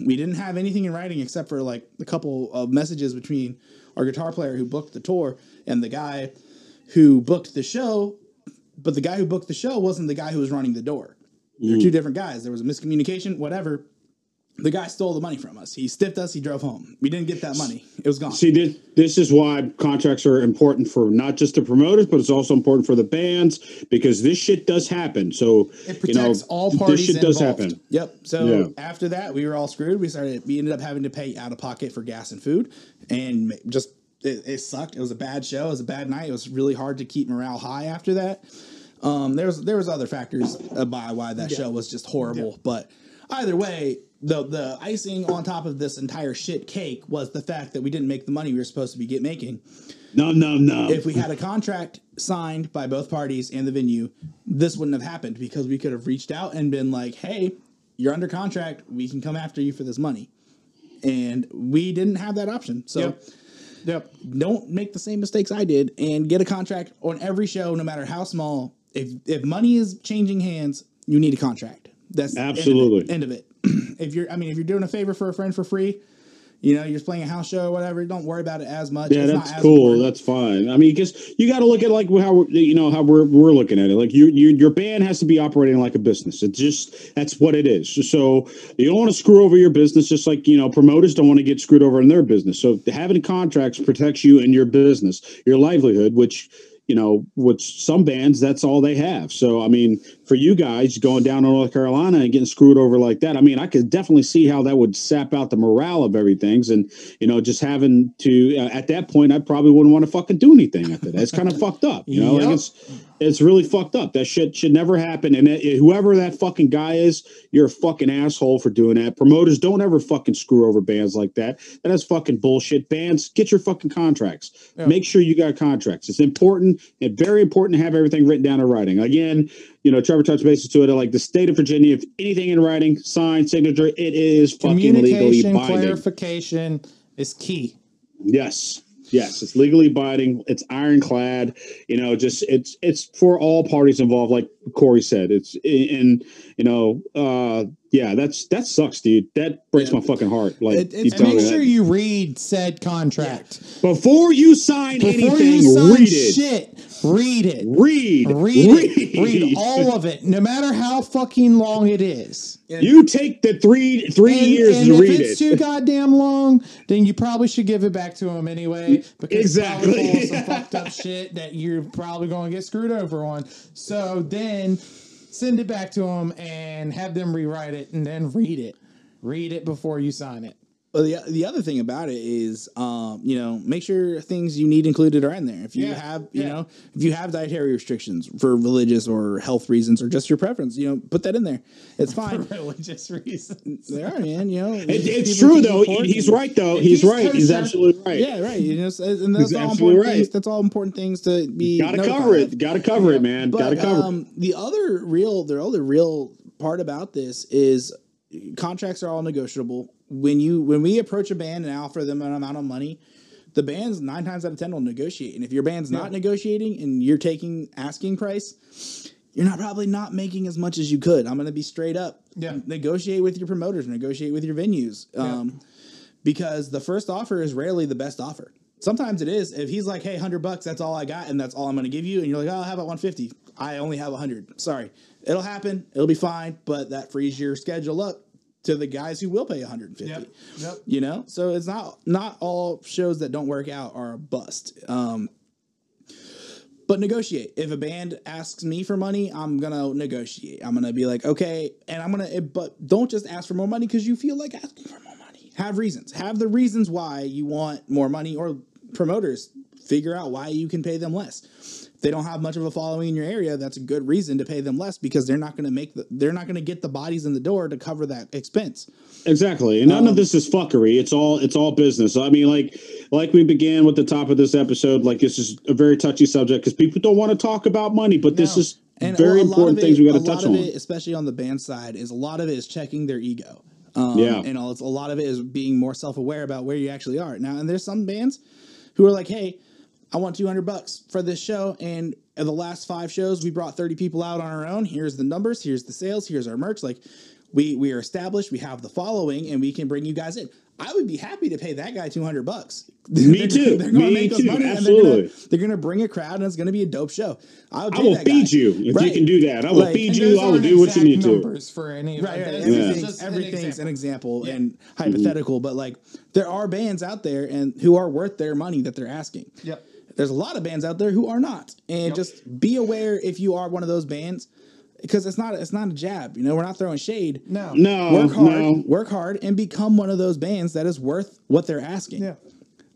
[0.00, 3.58] We didn't have anything in writing except for like a couple of messages between
[3.96, 5.36] our guitar player who booked the tour
[5.66, 6.32] and the guy
[6.92, 8.16] who booked the show.
[8.76, 11.16] But the guy who booked the show wasn't the guy who was running the door.
[11.58, 11.92] They're two mm.
[11.92, 12.42] different guys.
[12.42, 13.86] There was a miscommunication, whatever.
[14.56, 15.74] The guy stole the money from us.
[15.74, 16.32] He stiffed us.
[16.32, 16.96] He drove home.
[17.00, 17.84] We didn't get that money.
[17.98, 18.30] It was gone.
[18.30, 22.30] See, this, this is why contracts are important for not just the promoters, but it's
[22.30, 25.32] also important for the bands because this shit does happen.
[25.32, 27.62] So It you know, protects all parties This shit does involved.
[27.62, 27.80] happen.
[27.90, 28.16] Yep.
[28.22, 28.66] So Yeah.
[28.78, 30.00] after that, we were all screwed.
[30.00, 30.44] We started.
[30.46, 32.72] We ended up having to pay out of pocket for gas and food,
[33.10, 33.88] and just
[34.24, 34.96] it, it sucked.
[34.96, 35.66] It was a bad show.
[35.66, 36.28] It was a bad night.
[36.28, 38.44] It was really hard to keep morale high after that.
[39.02, 42.58] Um, there was there was other factors uh, by why that show was just horrible.
[42.62, 42.90] But
[43.30, 47.74] either way, the the icing on top of this entire shit cake was the fact
[47.74, 49.60] that we didn't make the money we were supposed to be get making.
[50.14, 50.88] No, no, no.
[50.90, 54.10] If we had a contract signed by both parties and the venue,
[54.46, 57.56] this wouldn't have happened because we could have reached out and been like, "Hey,
[57.98, 58.84] you're under contract.
[58.90, 60.30] We can come after you for this money."
[61.02, 62.84] And we didn't have that option.
[62.86, 63.22] So Yep.
[63.84, 64.14] Yep.
[64.38, 67.84] don't make the same mistakes I did and get a contract on every show, no
[67.84, 68.74] matter how small.
[68.92, 71.88] If if money is changing hands, you need a contract.
[72.10, 73.10] That's the end of it- Absolutely.
[73.14, 73.46] end of it.
[73.98, 76.00] if you're, I mean, if you're doing a favor for a friend for free,
[76.64, 78.04] you know, you're just playing a house show or whatever.
[78.04, 79.12] Don't worry about it as much.
[79.12, 79.94] Yeah, It's that's cool.
[79.94, 80.02] important.
[80.02, 80.70] That's fine.
[80.70, 83.24] I mean, because you got to look at like how we're, you know how we're
[83.24, 83.94] we're looking at it.
[83.94, 86.42] Like you, you, your band has to be operating like a business.
[86.42, 88.10] It's just that's what it is.
[88.10, 88.48] So
[88.78, 91.38] you don't want to screw over your business, just like you know promoters don't want
[91.38, 92.60] to get screwed over in their business.
[92.60, 96.48] So having contracts protects you and your business, your livelihood, which
[96.86, 99.32] you know, which some bands that's all they have.
[99.32, 102.98] So I mean, for you guys going down to North Carolina and getting screwed over
[102.98, 106.04] like that, I mean, I could definitely see how that would sap out the morale
[106.04, 106.54] of everything.
[106.68, 110.10] And you know, just having to uh, at that point, I probably wouldn't want to
[110.10, 111.20] fucking do anything after that.
[111.20, 112.38] It's kind of fucked up, you know.
[112.38, 112.42] Yep.
[112.42, 114.12] Like it's it's really fucked up.
[114.12, 115.34] That shit should never happen.
[115.34, 119.16] And it, whoever that fucking guy is, you're a fucking asshole for doing that.
[119.16, 121.60] Promoters don't ever fucking screw over bands like that.
[121.82, 122.88] That is fucking bullshit.
[122.88, 124.72] Bands, get your fucking contracts.
[124.76, 126.08] Make sure you got contracts.
[126.08, 128.98] It's important and very important to have everything written down in writing.
[128.98, 129.48] Again,
[129.84, 130.88] you know, Trevor touched bases to it.
[130.88, 135.42] Like the state of Virginia, if anything in writing, signed, signature, it is fucking legally
[135.42, 135.66] binding.
[135.66, 136.80] clarification
[137.16, 137.78] is key.
[138.24, 138.80] Yes.
[139.10, 140.42] Yes, it's legally binding.
[140.46, 141.56] It's ironclad.
[141.88, 145.30] You know, just it's it's for all parties involved, like Corey said.
[145.30, 146.24] It's and
[146.56, 149.26] you know, uh yeah, that's that sucks, dude.
[149.36, 150.00] That breaks Yeah.
[150.00, 150.60] my fucking heart.
[150.60, 151.64] Like It- it's- you And telling make sure that.
[151.66, 155.62] you read said contract before you sign before anything.
[155.62, 156.34] you sign read it.
[156.34, 156.78] shit.
[157.04, 157.64] Read it.
[157.68, 158.56] Read, Read
[158.96, 159.20] it.
[159.20, 162.58] Read all of it, no matter how fucking long it is.
[162.68, 165.50] You take the three three And, years and to if read it's it.
[165.50, 169.04] too goddamn long, then you probably should give it back to him anyway.
[169.20, 169.92] Because Exactly.
[169.92, 172.90] it's probably full of some fucked up shit that you're probably going to get screwed
[172.90, 173.44] over on.
[173.74, 174.78] So then
[175.34, 178.76] send it back to them and have them rewrite it and then read it.
[179.22, 180.56] Read it before you sign it.
[180.94, 184.68] Well, the the other thing about it is, um, you know, make sure things you
[184.68, 185.64] need included are in there.
[185.64, 186.48] If you Yeah, have, you yeah.
[186.50, 190.76] know, if you have dietary restrictions for religious or health reasons or just your preference,
[190.76, 191.60] you know, put that in there.
[191.98, 192.42] It's fine.
[192.50, 193.88] religious reasons.
[193.88, 194.48] there are, man.
[194.48, 195.82] You know, It- it's true though.
[195.82, 196.78] He's right though.
[196.78, 197.32] He's he's right.
[197.34, 198.20] He's absolutely right.
[198.20, 198.60] Yeah, right.
[198.60, 200.28] You know, and that's He's all important things.
[200.28, 201.80] That's all important things to be.
[201.80, 202.56] Gotta notified cover it.
[202.58, 203.50] Gotta cover it, man.
[203.50, 204.04] But Gotta cover it.
[204.04, 207.92] um, the other real, the other real part about this is
[208.56, 209.92] contracts are all negotiable.
[210.08, 213.00] When you when we approach a band and offer them an amount of money,
[213.54, 215.34] the bands nine times out of ten will negotiate.
[215.34, 220.12] And if your band's not negotiating and you're taking asking price, you're not probably not
[220.12, 221.26] making as much as you could.
[221.26, 222.22] I'm going to be straight up.
[222.36, 222.58] Yeah.
[222.66, 225.06] negotiate with your promoters, negotiate with your venues.
[225.18, 225.60] Um,
[226.22, 228.52] because the first offer is rarely the best offer.
[228.80, 229.52] Sometimes it is.
[229.52, 231.84] If he's like, "Hey, hundred bucks, that's all I got, and that's all I'm going
[231.84, 234.60] to give you," and you're like, "Oh, how about 150?" I only have 100.
[234.60, 234.90] Sorry,
[235.22, 235.86] it'll happen.
[235.94, 238.20] It'll be fine, but that frees your schedule up
[238.64, 240.04] to the guys who will pay 150.
[240.04, 240.28] Yep.
[240.58, 240.74] Yep.
[240.86, 244.78] You know, so it's not not all shows that don't work out are a bust.
[244.88, 245.28] Um,
[246.86, 247.54] but negotiate.
[247.56, 250.64] If a band asks me for money, I'm gonna negotiate.
[250.64, 252.40] I'm gonna be like, okay, and I'm gonna.
[252.42, 255.50] But don't just ask for more money because you feel like asking for more money.
[255.56, 256.12] Have reasons.
[256.12, 258.58] Have the reasons why you want more money, or
[258.92, 259.50] promoters
[259.86, 261.90] figure out why you can pay them less.
[262.04, 264.44] They don't have much of a following in your area, that's a good reason to
[264.44, 266.06] pay them less because they're not gonna make the.
[266.10, 268.90] They're not gonna get the bodies in the door to cover that expense.
[269.24, 269.80] Exactly.
[269.80, 271.00] And none Um, of this is fuckery.
[271.00, 272.14] It's all it's all business.
[272.14, 272.78] I mean, like
[273.10, 276.26] like we began with the top of this episode, like this is a very touchy
[276.26, 279.78] subject because people don't want to talk about money, but this is And very important
[279.78, 280.54] of things we got to touch on.
[280.56, 283.62] It, especially on the band side, is a lot of it is checking their ego.
[283.96, 284.42] Um, Yeah.
[284.44, 286.90] and all, it's, a lot of it is being more self aware about where you
[286.90, 287.38] actually are.
[287.38, 288.40] Now, and there's some bands
[288.94, 289.58] who are like, "Hey,
[290.14, 293.96] I want 200 bucks for this show," and the last five shows, we brought 30
[293.96, 294.84] people out on our own.
[294.84, 295.62] Here's the numbers.
[295.62, 296.26] Here's the sales.
[296.28, 296.82] Here's our merch.
[296.82, 296.98] Like,
[297.52, 298.52] we we are established.
[298.52, 300.48] We have the following, and we can bring you guys in.
[300.76, 302.90] I would be happy to pay that guy 200 bucks.
[303.08, 303.76] Me too.
[303.76, 304.46] They're gonna Me make us too.
[304.46, 305.10] money, Absolutely.
[305.10, 307.38] they're gonna, they're gonna bring a crowd, and it's gonna be a dope show.
[307.70, 308.32] I, would I will that guy.
[308.32, 309.64] feed you if you can do that.
[309.64, 310.40] I will Like, feed you.
[310.40, 311.32] I will do what you exact need to.
[311.32, 312.42] numbers for any of Right, it.
[312.44, 312.52] right.
[312.52, 314.40] That's Everything's, just an everything's an example.
[314.40, 315.96] example and hypothetical, but like
[316.32, 319.50] there are bands out there and who are worth their money that they're asking.
[319.62, 319.84] Yep.
[320.16, 323.40] There's a lot of bands out there who are not, and just be aware if
[323.40, 324.48] you are one of those bands,
[325.02, 326.36] because it's not it's not a jab.
[326.36, 327.42] You know, we're not throwing shade.
[327.46, 327.72] No.
[327.74, 328.82] No, Work hard, no.
[328.86, 332.22] work hard, and become one of those bands that is worth what they're asking.
[332.22, 332.34] Yeah.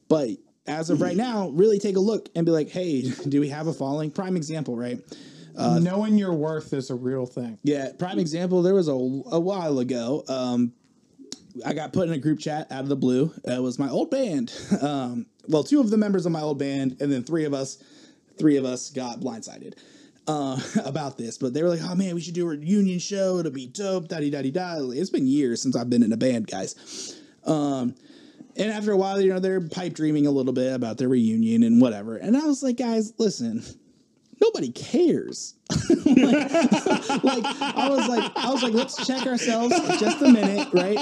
[0.09, 0.31] But
[0.67, 3.67] as of right now, really take a look and be like, hey, do we have
[3.67, 4.11] a following?
[4.11, 5.01] Prime example, right?
[5.57, 7.59] Knowing your worth is a real thing.
[7.65, 8.63] Yeah, prime example.
[8.63, 10.23] There was a, a while ago.
[10.29, 10.73] Um,
[11.67, 13.33] I got put in a group chat out of the blue.
[13.45, 14.53] It was my old band.
[14.81, 17.83] Um, well, two of the members of my old band, and then three of us,
[18.39, 19.75] three of us got blindsided
[20.27, 21.39] uh, about this.
[21.39, 23.39] But they were like, "Oh man, we should do a reunion show.
[23.39, 24.91] It'll be dope." Da da da da.
[24.91, 27.17] It's been years since I've been in a band, guys.
[27.45, 27.95] Um,
[28.57, 31.63] and after a while, you know, they're pipe dreaming a little bit about their reunion
[31.63, 32.17] and whatever.
[32.17, 33.63] And I was like, guys, listen,
[34.49, 35.55] nobody cares.
[35.91, 36.07] like,
[37.25, 40.99] like, I was like, I was like, let's check ourselves just a minute, right?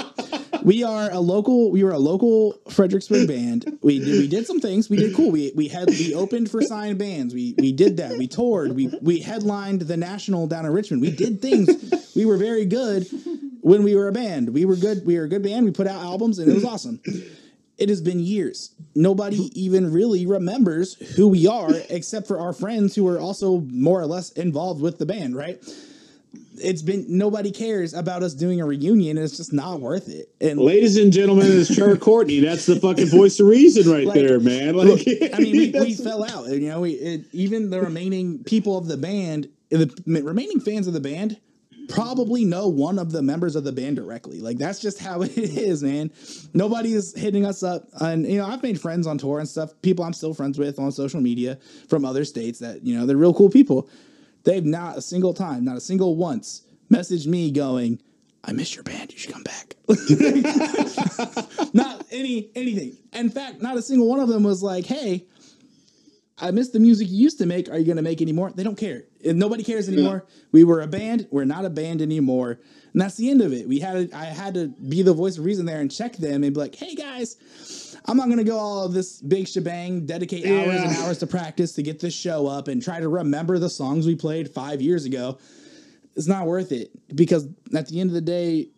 [0.63, 3.79] We are a local, we were a local Fredericksburg band.
[3.81, 4.89] We did, we did some things.
[4.89, 5.31] We did cool.
[5.31, 7.33] We we had we opened for signed bands.
[7.33, 8.17] We we did that.
[8.17, 8.75] We toured.
[8.75, 11.01] We we headlined the national down in Richmond.
[11.01, 11.69] We did things.
[12.15, 13.07] We were very good
[13.61, 14.49] when we were a band.
[14.49, 15.05] We were good.
[15.05, 15.65] We were a good band.
[15.65, 16.99] We put out albums and it was awesome.
[17.77, 18.71] It has been years.
[18.95, 19.53] Nobody mm-hmm.
[19.53, 24.07] even really remembers who we are, except for our friends who are also more or
[24.07, 25.63] less involved with the band, right?
[26.59, 30.29] It's been nobody cares about us doing a reunion, and it's just not worth it.
[30.41, 32.39] And Ladies and gentlemen, it's Trevor Courtney.
[32.39, 34.75] That's the fucking voice of reason right Like, there, man.
[34.75, 36.47] Like, Look, I mean, we, we fell out.
[36.47, 40.93] You know, we it, even the remaining people of the band, the remaining fans of
[40.93, 41.37] the band,
[41.87, 44.39] probably know one of the members of the band directly.
[44.39, 46.11] Like that's just how it is, man.
[46.53, 49.71] Nobody is hitting us up, and you know, I've made friends on tour and stuff.
[49.81, 51.57] People I'm still friends with on social media
[51.87, 53.89] from other states that you know they're real cool people.
[54.43, 58.01] They've not a single time, not a single once, messaged me going.
[58.43, 59.11] I miss your band.
[59.11, 59.75] You should come back.
[61.73, 62.97] not any anything.
[63.11, 65.25] In fact, not a single one of them was like, "Hey,
[66.37, 67.69] I miss the music you used to make.
[67.69, 69.03] Are you going to make any more?" They don't care.
[69.35, 70.25] Nobody cares anymore.
[70.51, 71.27] We were a band.
[71.31, 72.59] We're not a band anymore.
[72.93, 73.67] And that's the end of it.
[73.67, 76.43] We had to, I had to be the voice of reason there and check them
[76.43, 80.05] and be like, "Hey guys, I'm not going to go all of this big shebang,
[80.05, 83.59] dedicate hours and hours to practice to get this show up and try to remember
[83.59, 85.37] the songs we played 5 years ago."
[86.15, 88.69] It's not worth it because at the end of the day,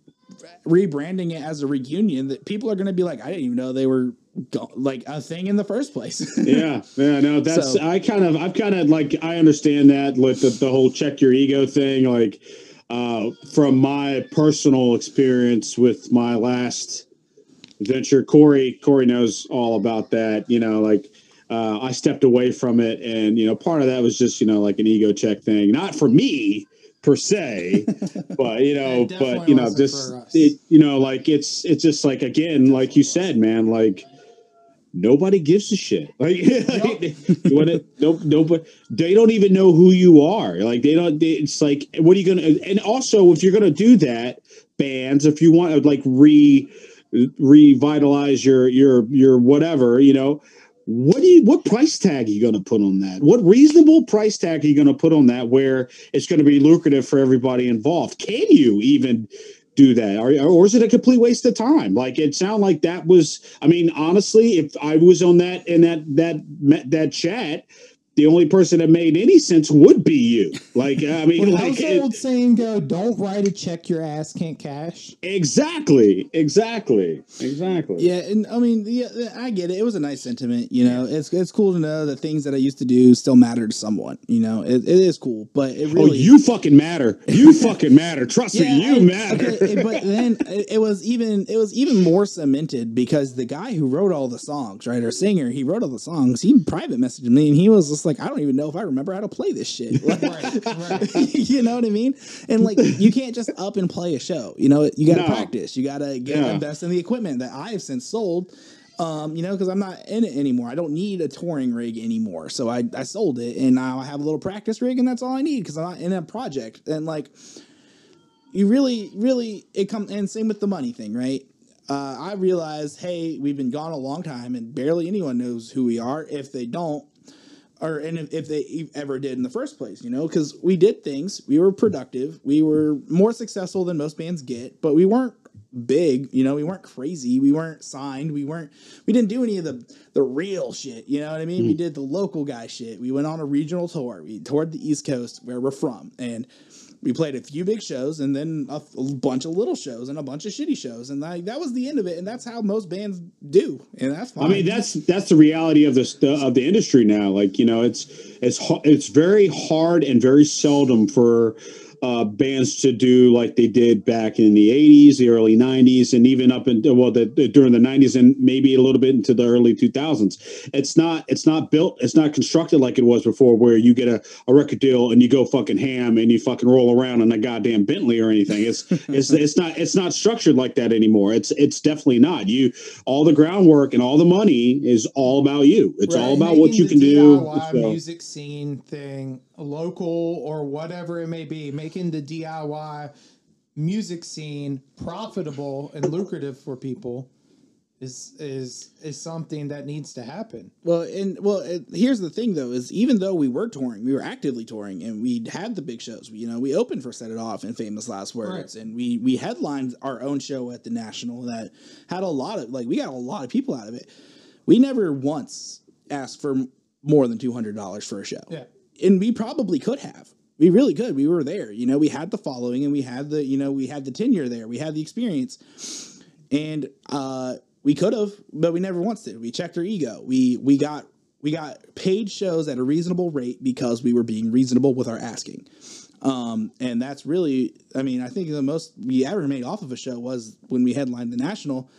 [0.65, 3.55] rebranding it as a reunion that people are going to be like, I didn't even
[3.55, 4.11] know they were
[4.51, 6.21] go- like a thing in the first place.
[6.37, 10.17] yeah, yeah, no, that's So- I kind of, I've kind of like I understand that,
[10.17, 12.41] like the, the whole check your ego thing, like
[12.89, 17.07] uh, from my personal experience with my last
[17.81, 20.49] venture, Corey, Corey knows all about that.
[20.49, 21.07] You know, like
[21.49, 24.47] uh, I stepped away from it, and you know, part of that was just you
[24.47, 26.67] know like an ego check thing, not for me
[27.01, 27.85] per se,
[28.37, 32.03] but you know, but you know, wasn't just it, you know, like it's it's just
[32.03, 34.03] like again, like you said, man, like
[34.93, 36.13] nobody gives a shit.
[36.19, 36.37] Like,
[37.45, 40.55] you wanna, no, nobody, they don't even know who you are.
[40.55, 41.19] Like, they don't.
[41.19, 42.57] They, it's like, what are you gonna?
[42.65, 44.39] And also, if you're gonna do that,
[44.77, 46.67] bands, if you want to like re
[47.39, 50.41] revitalize your your your whatever, you know.
[50.91, 51.43] What do you?
[51.43, 53.21] What price tag are you going to put on that?
[53.21, 56.43] What reasonable price tag are you going to put on that where it's going to
[56.45, 58.17] be lucrative for everybody involved?
[58.17, 59.27] Can you even
[59.79, 60.17] do that?
[60.17, 61.93] Or, or is it a complete waste of time?
[61.93, 65.81] Like it sounded like that was i mean honestly if i was on that in
[65.81, 66.41] that that
[66.91, 67.65] that chat
[68.19, 71.63] the only person that made any sense would be you like i mean Well, like
[71.63, 72.79] how's the old saying go?
[72.81, 75.15] Don't write a check your ass can't cash.
[75.21, 79.07] exactly exactly exactly yeah, and I mean, yeah,
[79.37, 79.77] I get it.
[79.77, 80.71] It was a nice sentiment.
[80.71, 83.35] You know, it's it's cool to know that things that I used to do still
[83.35, 84.17] matter to someone.
[84.27, 86.09] You know, it, it is cool, but it oh, really.
[86.11, 90.37] oh you fucking matter you fucking matter trust me you I- matter okay, but then
[90.47, 94.27] it, it was even it was even more cemented because the guy who wrote all
[94.27, 96.41] the songs, right, or singer, he wrote all the songs.
[96.41, 98.81] He private messaged me and he was just like, I don't even know if I
[98.83, 100.01] remember how to play this shit.
[100.03, 101.15] Like, Right, right.
[101.33, 102.15] you know what I mean?
[102.47, 104.55] And like, you can't just up and play a show.
[104.57, 105.35] You know, you got to No.
[105.35, 105.75] practice.
[105.75, 106.51] You got to get Yeah.
[106.53, 108.53] invest in the equipment that I have since sold.
[108.97, 110.69] Um, you know, because I'm not in it anymore.
[110.69, 112.49] I don't need a touring rig anymore.
[112.49, 115.21] So I, I sold it and now I have a little practice rig and that's
[115.21, 116.87] all I need because I'm not in a project.
[116.87, 117.29] And like,
[118.51, 121.45] you really, really, it comes, and same with the money thing, right?
[121.87, 125.85] Uh, I realized, hey, we've been gone a long time and barely anyone knows who
[125.85, 126.23] we are.
[126.29, 127.05] If they don't,
[127.81, 130.77] or and if, if they ever did in the first place, you know, because we
[130.77, 135.05] did things, we were productive, we were more successful than most bands get, but we
[135.05, 135.33] weren't
[135.85, 138.71] big, you know, we weren't crazy, we weren't signed, we weren't,
[139.05, 141.65] we didn't do any of the the real shit, you know what I mean?
[141.65, 141.77] We hmm.
[141.77, 142.99] did the local guy shit.
[142.99, 146.47] We went on a regional tour, we toured the East Coast where we're from, and
[147.01, 150.17] we played a few big shows and then a, a bunch of little shows and
[150.17, 152.17] a bunch of shitty shows, and like that was the end of it.
[152.17, 154.45] And that's how most bands do, and that's fine.
[154.45, 157.29] I mean, that's that's the reality of this of the industry now.
[157.29, 158.07] Like you know, it's
[158.41, 161.55] it's it's very hard and very seldom for
[162.01, 166.25] uh, bands to do like they did back in the 80s, the early 90s, and
[166.25, 169.45] even up into well, the, during the 90s and maybe a little bit into the
[169.45, 170.69] early 2000s.
[170.73, 174.07] It's not it's not built, it's not constructed like it was before, where you get
[174.07, 177.31] a, a record deal and you go fucking ham and you fucking roll around in
[177.31, 178.63] a goddamn Bentley or anything.
[178.63, 181.33] It's it's it's not it's not structured like that anymore.
[181.33, 182.47] It's it's definitely not.
[182.47, 182.71] You
[183.05, 185.93] all the groundwork and all the money is all about you.
[185.97, 187.39] It's all about what you can do.
[187.39, 193.11] DIY So- music scene thing, local or whatever it may be, making the DIY
[193.75, 197.29] music scene profitable and lucrative for people
[198.01, 200.71] is is is something that needs to happen.
[200.83, 204.13] Well, and well, it, here's the thing though: is even though we were touring, we
[204.13, 206.29] were actively touring, and we had the big shows.
[206.29, 209.35] You know, we opened for Set It Off and Famous Last Words, and we we
[209.35, 211.71] headlined our own show at the National that
[212.09, 214.09] had a lot of like we got a lot of people out of it.
[214.65, 216.55] We never once asked for
[217.03, 218.43] more than two hundred dollars for a show.
[218.49, 218.63] Yeah.
[219.03, 220.29] And we probably could have.
[220.57, 221.15] We really could.
[221.15, 221.71] We were there.
[221.71, 224.11] You know, we had the following, and we had the you know we had the
[224.11, 224.67] tenure there.
[224.67, 226.21] We had the experience,
[226.51, 229.39] and uh, we could have, but we never once did.
[229.39, 230.21] We checked our ego.
[230.23, 231.05] We we got
[231.41, 235.17] we got paid shows at a reasonable rate because we were being reasonable with our
[235.17, 235.67] asking.
[236.21, 239.91] Um, and that's really, I mean, I think the most we ever made off of
[239.91, 241.89] a show was when we headlined the national.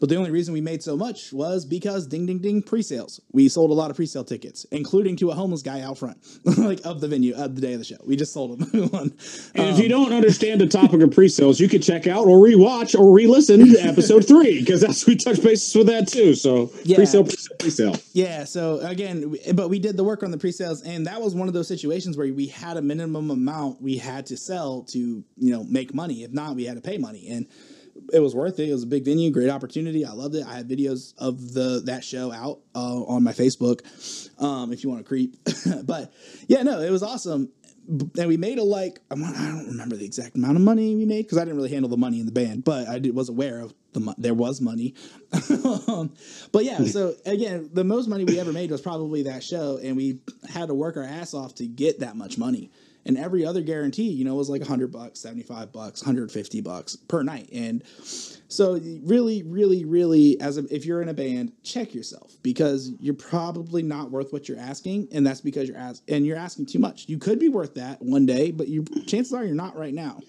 [0.00, 3.20] But the only reason we made so much was because ding ding ding pre-sales.
[3.32, 6.80] We sold a lot of pre-sale tickets, including to a homeless guy out front, like
[6.86, 7.98] of the venue of the day of the show.
[8.06, 9.12] We just sold him one.
[9.54, 12.38] And if um, you don't understand the topic of pre-sales, you can check out or
[12.38, 16.34] rewatch or re-listen to episode three because that's we touch bases with that too.
[16.34, 16.96] So Yeah.
[16.96, 17.96] pre-sale, pre-sale, pre-sale.
[18.14, 21.46] Yeah, so again, but we did the work on the pre-sales, and that was one
[21.46, 25.24] of those situations where we had a minimum amount we had to sell to you
[25.52, 26.24] know make money.
[26.24, 27.46] If not, we had to pay money, and
[28.12, 28.68] it was worth it.
[28.68, 30.04] It was a big venue, great opportunity.
[30.04, 30.46] I loved it.
[30.46, 33.80] I had videos of the that show out uh, on my Facebook,
[34.42, 35.36] um, if you want to creep.
[35.84, 36.12] but
[36.46, 37.50] yeah, no, it was awesome.
[37.88, 41.22] And we made a like I don't remember the exact amount of money we made
[41.22, 43.60] because I didn't really handle the money in the band, but I did, was aware
[43.60, 44.94] of the there was money.
[45.88, 46.12] um,
[46.52, 49.96] but yeah, so again, the most money we ever made was probably that show, and
[49.96, 52.70] we had to work our ass off to get that much money.
[53.06, 56.60] And every other guarantee, you know, was like hundred bucks, seventy five bucks, hundred fifty
[56.60, 57.48] bucks per night.
[57.52, 62.92] And so, really, really, really, as a, if you're in a band, check yourself because
[63.00, 66.66] you're probably not worth what you're asking, and that's because you're ask and you're asking
[66.66, 67.08] too much.
[67.08, 70.20] You could be worth that one day, but you chances are you're not right now.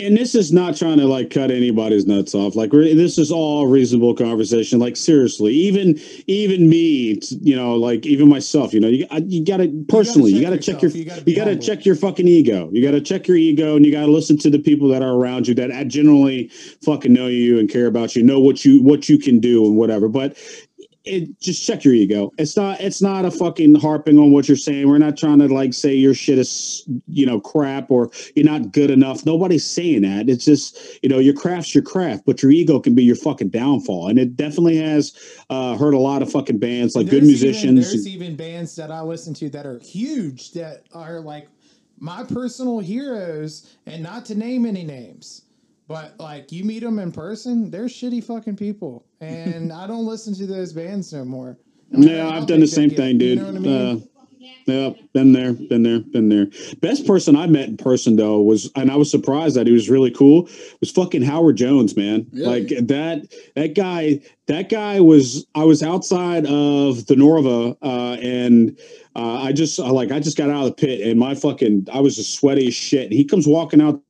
[0.00, 2.54] And this is not trying to like cut anybody's nuts off.
[2.54, 4.78] Like this is all reasonable conversation.
[4.78, 9.44] Like seriously, even even me, you know, like even myself, you know, you I- you
[9.44, 10.94] got to personally, you check got to check yourself.
[10.94, 12.70] your You gotta you got to check your fucking ego.
[12.72, 15.02] You got to check your ego, and you got to listen to the people that
[15.02, 16.48] are around you that uh, generally
[16.84, 19.76] fucking know you and care about you, know what you what you can do and
[19.76, 20.08] whatever.
[20.08, 20.36] But
[21.08, 22.32] it just check your ego.
[22.38, 24.88] It's not it's not a fucking harping on what you're saying.
[24.88, 28.72] We're not trying to like say your shit is you know crap or you're not
[28.72, 29.24] good enough.
[29.26, 30.28] Nobody's saying that.
[30.28, 33.48] It's just you know your craft's your craft, but your ego can be your fucking
[33.48, 34.08] downfall.
[34.08, 35.16] And it definitely has
[35.50, 37.92] uh, hurt a lot of fucking bands like good There's even- musicians.
[37.92, 41.48] there's even bands that I listen to that are huge that are like
[42.00, 45.42] my personal heroes, and not to name any names,
[45.88, 50.34] but like you meet them in person, they're shitty fucking people, and I don't listen
[50.34, 51.58] to those bands no more.
[51.90, 53.38] No matter yeah, I've done the same get, thing, dude.
[53.38, 54.02] You know what I mean?
[54.02, 54.06] Uh,
[54.66, 56.46] yeah, been there, been there, been there.
[56.80, 59.88] Best person I met in person though was, and I was surprised that he was
[59.88, 60.48] really cool.
[60.80, 62.26] Was fucking Howard Jones, man.
[62.32, 62.46] Really?
[62.46, 65.46] Like that, that guy, that guy was.
[65.54, 68.78] I was outside of the Norva, uh, and
[69.16, 71.88] uh, I just uh, like I just got out of the pit, and my fucking
[71.92, 73.10] I was just sweaty as shit.
[73.10, 74.02] He comes walking out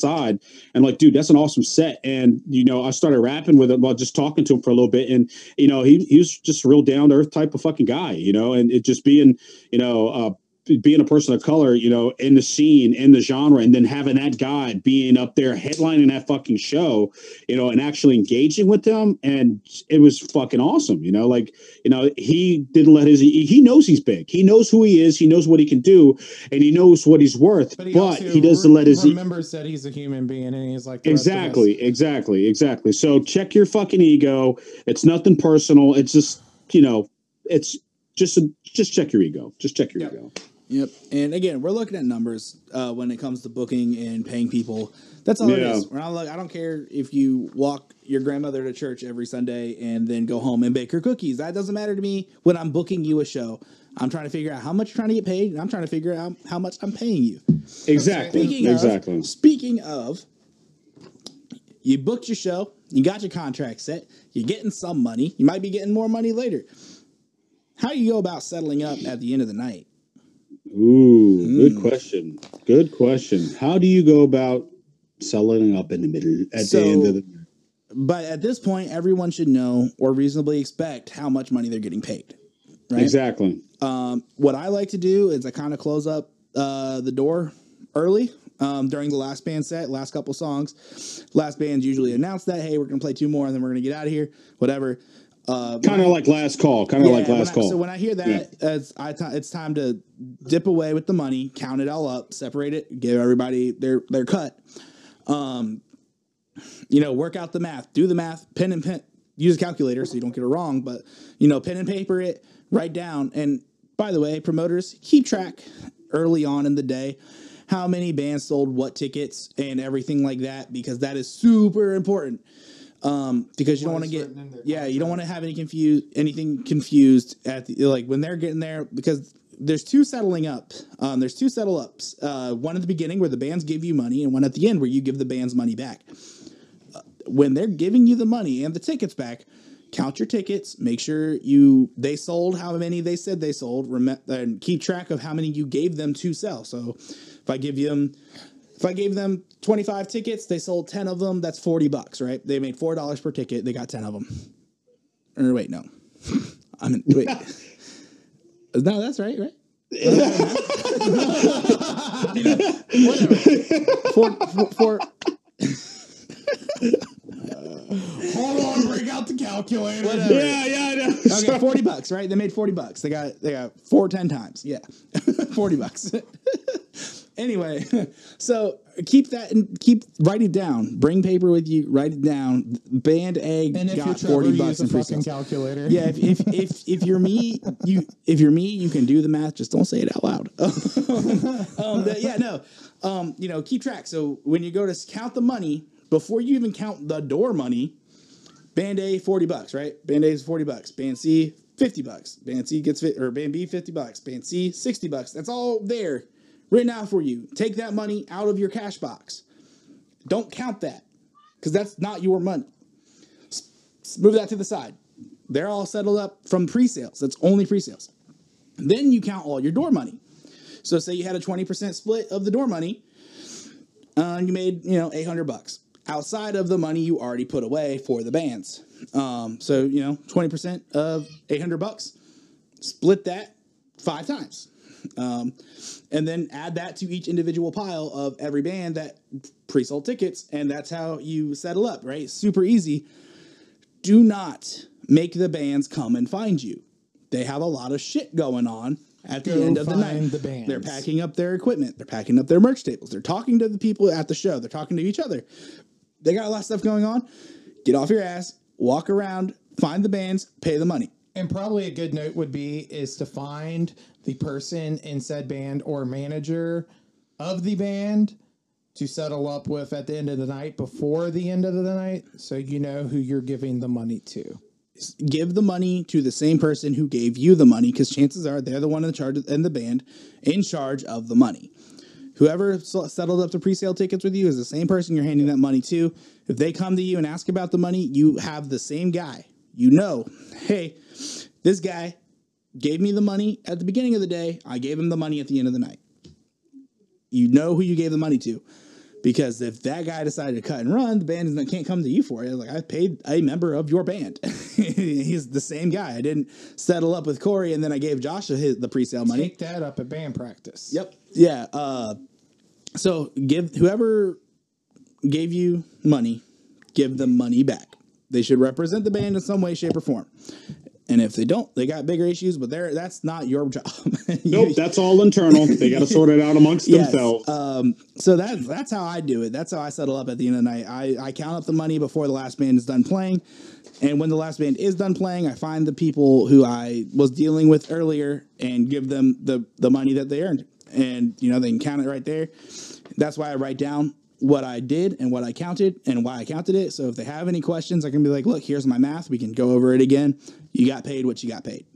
[0.00, 0.38] side.
[0.74, 2.00] And like dude that's an awesome set.
[2.04, 4.74] And you know i started rapping with him while just talking to him for a
[4.74, 5.10] little bit.
[5.10, 7.86] And you know he, he was just a real down to earth type of fucking
[7.86, 9.38] guy you know and it just being
[9.70, 10.30] you know uh
[10.76, 13.84] being a person of color, you know, in the scene, in the genre, and then
[13.84, 17.12] having that guy being up there headlining that fucking show,
[17.48, 21.02] you know, and actually engaging with them, and it was fucking awesome.
[21.02, 21.54] You know, like
[21.84, 25.18] you know, he didn't let his he knows he's big, he knows who he is,
[25.18, 26.16] he knows what he can do,
[26.52, 29.50] and he knows what he's worth, but he, but he doesn't re- let his remembers
[29.52, 31.38] that he's a human being, and he's like the rest of us.
[31.38, 32.92] exactly, exactly, exactly.
[32.92, 34.56] So check your fucking ego.
[34.86, 35.94] It's nothing personal.
[35.94, 36.42] It's just
[36.72, 37.08] you know,
[37.46, 37.76] it's
[38.16, 39.54] just a, just check your ego.
[39.58, 40.12] Just check your Yep.
[40.12, 40.32] ego.
[40.68, 40.90] Yep.
[41.12, 44.92] And again, we're looking at numbers uh, when it comes to booking and paying people.
[45.24, 45.74] That's all it Yeah.
[45.76, 45.88] is.
[45.88, 49.76] We're not look, I don't care if you walk your grandmother to church every Sunday
[49.80, 51.38] and then go home and bake her cookies.
[51.38, 53.60] That doesn't matter to me when I'm booking you a show.
[53.96, 55.82] I'm trying to figure out how much you're trying to get paid, and I'm trying
[55.82, 57.40] to figure out how much I'm paying you.
[57.88, 58.46] Exactly.
[58.46, 59.18] Speaking exactly.
[59.18, 60.24] of, speaking of,
[61.82, 65.34] you booked your show, you got your contract set, you're getting some money.
[65.36, 66.62] You might be getting more money later.
[67.76, 69.87] How do you go about settling up at the end of the night?
[70.76, 71.56] Ooh, Hmm.
[71.58, 72.38] good question.
[72.66, 73.44] Good question.
[73.58, 74.66] How do you go about
[75.20, 77.24] selling up in the middle at So- the end of the
[77.94, 82.02] But at this point, everyone should know or reasonably expect how much money they're getting
[82.02, 82.34] paid.
[82.90, 83.02] Right.
[83.02, 83.60] Exactly.
[83.80, 87.52] Um, what I like to do is I kind of close up uh, the door
[87.94, 91.24] early um, during the last band set, last couple songs.
[91.32, 93.70] Last bands usually announce that, hey, we're going to play two more and then we're
[93.70, 94.98] going to get out of here, whatever.
[95.48, 96.86] Uh, Kind of like last call.
[96.86, 97.70] Kind of like last I- call.
[97.70, 100.00] So when I hear that, it's, I ti- it's time to
[100.46, 104.26] dip away with the money, count it all up, separate it, give everybody their their
[104.26, 104.58] cut.
[105.26, 105.80] Um,
[106.88, 109.02] you know, work out the math, do the math, pen and pen,
[109.36, 110.82] use a calculator so you don't get it wrong.
[110.82, 111.02] But
[111.38, 113.30] you know, pen and paper it, write down.
[113.34, 113.62] And
[113.96, 115.62] by the way, promoters keep track
[116.12, 117.18] early on in the day
[117.68, 122.40] how many bands sold what tickets and everything like that because that is super important.
[123.02, 124.30] Um, because you don't want to get
[124.64, 128.36] yeah, you don't want to have any confused anything confused at the like when they're
[128.36, 130.72] getting there because there's two settling up.
[130.98, 132.14] Um, there's two settle ups.
[132.22, 134.68] Uh, one at the beginning where the bands give you money, and one at the
[134.68, 136.00] end where you give the bands money back.
[136.94, 139.44] Uh, when they're giving you the money and the tickets back,
[139.92, 140.78] count your tickets.
[140.78, 143.90] Make sure you they sold how many they said they sold.
[143.90, 146.64] Rem- and keep track of how many you gave them to sell.
[146.64, 148.14] So if I give you them
[148.78, 152.40] if I gave them 25 tickets, they sold 10 of them, that's 40 bucks, right?
[152.46, 154.28] They made $4 per ticket, they got 10 of them.
[155.36, 155.82] Or wait, no.
[156.80, 157.26] I mean, wait.
[158.76, 159.52] no, that's right, right?
[159.90, 160.46] Whatever.
[164.12, 164.98] Four, four, four,
[168.34, 170.06] Hold on, bring out the calculator.
[170.06, 170.34] whatever.
[170.34, 171.08] yeah, yeah, I know.
[171.38, 172.28] Okay, 40 bucks, right?
[172.28, 173.00] They made 40 bucks.
[173.02, 174.64] They got they got four ten times.
[174.64, 174.78] Yeah.
[175.54, 176.12] 40 bucks.
[177.38, 177.84] Anyway,
[178.38, 180.98] so keep that and keep write it down.
[180.98, 182.78] Bring paper with you, write it down.
[182.90, 185.86] Band egg And got Trevor, 40 use bucks in free fucking calculator.
[185.88, 189.28] Yeah, if, if if if you're me, you if you're me, you can do the
[189.28, 189.54] math.
[189.54, 190.48] Just don't say it out loud.
[191.78, 192.60] um, yeah, no.
[193.02, 194.06] Um, you know, keep track.
[194.06, 197.94] So when you go to count the money before you even count the door money,
[198.74, 199.94] Band A forty bucks, right?
[200.06, 200.90] Band A is forty bucks.
[200.90, 202.36] Band C fifty bucks.
[202.36, 204.20] Band C gets fit or Band B fifty bucks.
[204.20, 205.32] Band C sixty bucks.
[205.32, 206.24] That's all there
[206.70, 207.48] written out for you.
[207.54, 209.42] Take that money out of your cash box.
[210.26, 211.04] Don't count that
[211.56, 212.66] because that's not your money.
[213.50, 214.94] S- move that to the side.
[215.48, 217.20] They're all settled up from pre-sales.
[217.20, 218.10] That's only pre-sales.
[218.76, 220.18] Then you count all your door money.
[220.82, 223.02] So say you had a 20% split of the door money,
[224.16, 227.98] uh, you made, you know, 800 bucks outside of the money you already put away
[227.98, 228.82] for the bands.
[229.14, 232.16] Um, so, you know, 20% of 800 bucks,
[232.80, 233.54] split that
[233.98, 234.68] five times.
[235.16, 235.52] Um,
[236.10, 239.18] and then add that to each individual pile of every band that
[239.66, 242.28] pre-sold tickets, and that's how you settle up, right?
[242.30, 243.06] Super easy.
[244.02, 246.82] Do not make the bands come and find you.
[247.30, 250.30] They have a lot of shit going on at the Go end of the night.
[250.30, 250.68] the bands.
[250.68, 251.98] They're packing up their equipment.
[251.98, 253.10] They're packing up their merch tables.
[253.10, 254.58] They're talking to the people at the show.
[254.58, 255.44] They're talking to each other.
[256.22, 257.28] They got a lot of stuff going on.
[257.84, 261.10] Get off your ass, walk around, find the bands, pay the money.
[261.34, 263.92] And probably a good note would be is to find
[264.28, 266.86] the person in said band or manager
[267.38, 268.36] of the band
[268.94, 271.94] to settle up with at the end of the night before the end of the
[271.94, 274.60] night so you know who you're giving the money to.
[275.30, 278.60] give the money to the same person who gave you the money because chances are
[278.60, 280.04] they're the one in the charge in the band
[280.42, 281.70] in charge of the money.
[282.36, 285.56] Whoever settled up the pre-sale tickets with you is the same person you're handing that
[285.56, 286.14] money to.
[286.48, 289.46] If they come to you and ask about the money you have the same guy.
[289.74, 290.26] You know
[290.66, 290.96] hey
[291.62, 292.16] this guy
[292.78, 295.40] gave me the money at the beginning of the day i gave him the money
[295.40, 296.00] at the end of the night
[297.30, 298.62] you know who you gave the money to
[299.22, 302.22] because if that guy decided to cut and run, the band can't come to you
[302.22, 302.52] for it.
[302.54, 304.38] Like I paid a member of your band.
[304.76, 306.14] he's the same guy.
[306.14, 309.48] I didn't settle up with Corey and then I gave Joshua his, the pre-sale money.
[309.48, 310.90] Take that up at band practice.
[310.92, 311.14] Yep.
[311.32, 311.66] Yeah.
[311.72, 312.14] Uh,
[312.96, 314.38] so give whoever
[315.28, 316.42] gave you money,
[316.94, 317.86] give them money back.
[318.30, 320.26] They should represent the band in some way, shape, or form.
[321.10, 322.58] And if they don't, they got bigger issues.
[322.58, 323.84] But they're that's not your job.
[324.44, 325.66] Nope, that's all internal.
[325.66, 327.10] They got to sort it out amongst Yes.
[327.10, 327.48] themselves.
[327.48, 329.52] Um, so that's that's how I do it.
[329.52, 330.86] That's how I settle up at the end of the night.
[330.86, 333.40] I, I count up the money before the last band is done playing.
[334.02, 337.30] And when the last band is done playing, I find the people who I was
[337.30, 340.66] dealing with earlier and give them the, the money that they earned.
[340.92, 342.48] And you know, they can count it right there.
[343.16, 346.44] That's why I write down what I did and what I counted and why I
[346.44, 346.92] counted it.
[346.92, 349.30] So if they have any questions, I can be like, look, here's my math.
[349.30, 350.38] We can go over it again.
[350.72, 351.86] You got paid what you got paid.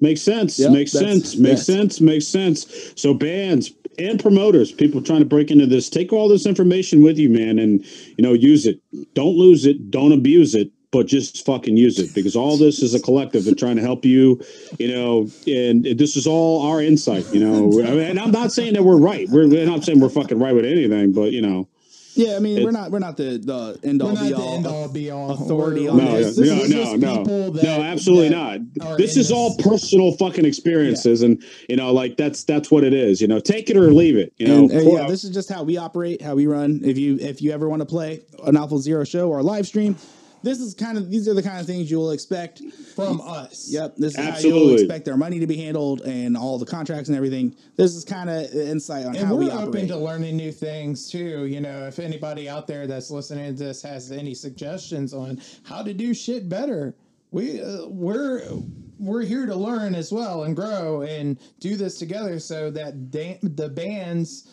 [0.00, 0.58] Makes sense.
[0.58, 1.36] Yep, makes sense.
[1.36, 2.00] Makes sense.
[2.00, 2.92] Makes sense.
[2.96, 7.16] So bands and promoters, people trying to break into this, take all this information with
[7.18, 7.84] you, man, and
[8.18, 8.80] you know, use it.
[9.14, 9.90] Don't lose it.
[9.90, 10.70] Don't abuse it.
[10.94, 14.04] But just fucking use it because all this is a collective and trying to help
[14.04, 14.40] you,
[14.78, 15.28] you know.
[15.48, 17.82] And this is all our insight, you know.
[17.84, 19.28] I mean, and I'm not saying that we're right.
[19.28, 21.66] We're we're not saying we're fucking right with anything, but you know,
[22.14, 24.54] Yeah, I mean, It- we're not we're not the the end all be all.
[24.54, 27.50] end all be all authority on no, we're no, this no, is no, just no,
[27.50, 28.60] that- no, absolutely not.
[28.96, 32.94] This in is all personal fucking experiences, and you know, like that's that's what it
[32.94, 33.20] is.
[33.20, 34.32] You know, take it or leave it.
[34.38, 36.82] You know, And, yeah, this is just how we operate, how we run.
[36.84, 39.66] If you if you ever want to play an Alpha Zero show or a live
[39.66, 39.96] stream,
[40.44, 42.62] this is kind of these are the kind of things you will expect.
[42.94, 43.68] from us.
[43.70, 47.08] Yep, this is how you'll expect our money to be handled and all the contracts
[47.08, 47.56] and everything.
[47.76, 51.10] This is kind of insight on And how we're We're open to learning new things
[51.10, 51.46] too.
[51.46, 55.82] You know, if anybody out there that's listening to this has any suggestions on how
[55.82, 56.94] to do shit better,
[57.30, 58.42] we uh, we're
[58.98, 63.38] we're here to learn as well and grow and do this together so that da-
[63.42, 64.48] the bands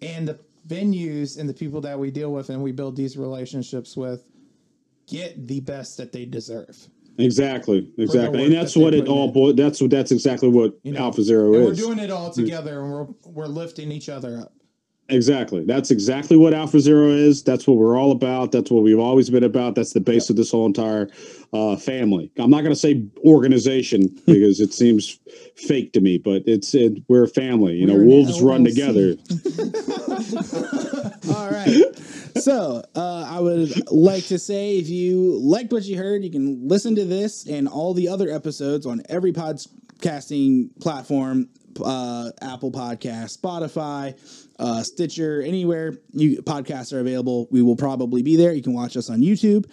[0.00, 3.96] and the venues and the people that we deal with and we build these relationships
[3.96, 4.24] with
[5.06, 6.76] get the best that they deserve.
[7.18, 9.28] exactly, exactly, and that's that what it all.
[9.28, 9.32] in.
[9.34, 11.80] Bo- that's what that's exactly what You know, Alpha Zero And is.
[11.80, 14.54] we're doing it all together and we're we're lifting each other up.
[15.08, 15.64] Exactly.
[15.66, 17.42] That's exactly what Alpha Zero is.
[17.42, 18.50] That's what we're all about.
[18.50, 19.74] That's what we've always been about.
[19.74, 21.10] That's the base of this whole entire
[21.52, 22.30] uh, family.
[22.38, 25.18] I'm not going to say organization because it seems
[25.56, 27.74] fake to me, but it's it, we're a family.
[27.74, 29.16] You know, We're an wolves run together.
[31.36, 31.84] All right.
[32.40, 36.66] So, uh, I would like to say if you liked what you heard, you can
[36.68, 41.48] listen to this and all the other episodes on every podcasting platform
[41.82, 44.14] uh, Apple Podcast, Spotify,
[44.58, 47.48] uh, Stitcher, anywhere you podcasts are available.
[47.50, 48.52] We will probably be there.
[48.52, 49.64] You can watch us on YouTube.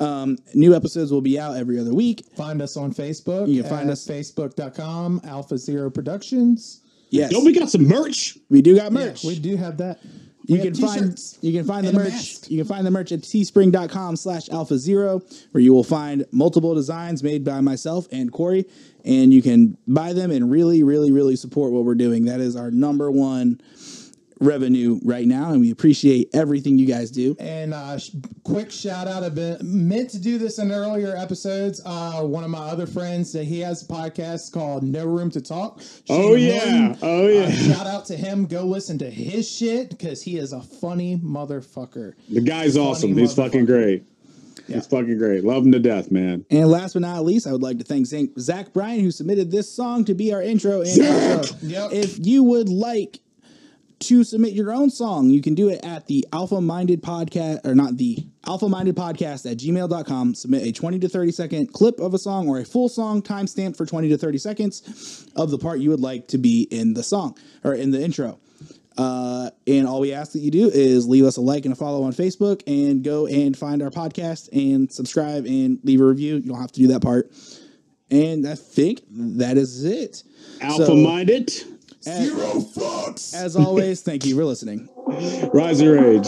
[0.00, 2.24] Um, new episodes will be out every other week.
[2.36, 3.48] Find us on Facebook.
[3.48, 6.80] You can find at us- Facebook.com, Alpha Zero Productions.
[7.10, 8.38] Yes, Don't we got some merch?
[8.48, 9.24] we do got Yeah, merch.
[9.24, 10.00] we do have that.
[10.46, 12.48] You can find you can find the merch.
[12.48, 15.22] You can find the merch at teespring.com slash alpha zero,
[15.52, 18.66] where you will find multiple designs made by myself and Corey,
[19.04, 22.26] and you can buy them and really, really, really support what we're doing.
[22.26, 23.60] That is our number one
[24.40, 27.36] revenue right now, and we appreciate everything you guys do.
[27.38, 28.10] And uh, sh-
[28.42, 29.22] quick shout out.
[29.22, 31.80] I've been meant to do this in earlier episodes.
[31.84, 35.40] Uh, one of my other friends that he has a podcast called No Room to
[35.40, 35.80] Talk.
[36.08, 36.58] Oh, yeah.
[36.94, 36.98] Horton.
[37.02, 37.42] Oh, yeah.
[37.44, 38.46] Uh, shout out to him.
[38.46, 42.14] Go listen to his shit because he is a funny motherfucker.
[42.28, 43.16] The guy's Funny awesome.
[43.16, 43.66] He's fucking motherfucker.
[43.66, 44.04] great.
[44.66, 45.44] He's fucking great.
[45.44, 46.46] Love him to death, man.
[46.50, 49.50] And last but not least, I would like to thank Zach- Zach Bryan, who submitted
[49.50, 51.54] this song to be our intro and outro.
[51.62, 51.92] Yep.
[51.92, 53.20] If you would like
[54.00, 57.74] to submit your own song, you can do it at the Alpha Minded Podcast, or
[57.74, 60.34] not the Alpha Minded Podcast at gmail.com.
[60.34, 63.76] Submit a 20 to 30 second clip of a song or a full song timestamp
[63.76, 67.02] for 20 to 30 seconds of the part you would like to be in the
[67.02, 68.38] song or in the intro.
[68.96, 71.76] Uh, and all we ask that you do is leave us a like and a
[71.76, 76.36] follow on Facebook and go and find our podcast and subscribe and leave a review.
[76.36, 77.32] You don't have to do that part.
[78.10, 80.22] And I think that is it.
[80.60, 81.52] Alpha So- minded.
[82.04, 83.34] Zero fucks.
[83.34, 84.88] As always, thank you for listening.
[85.52, 86.26] Rise your age.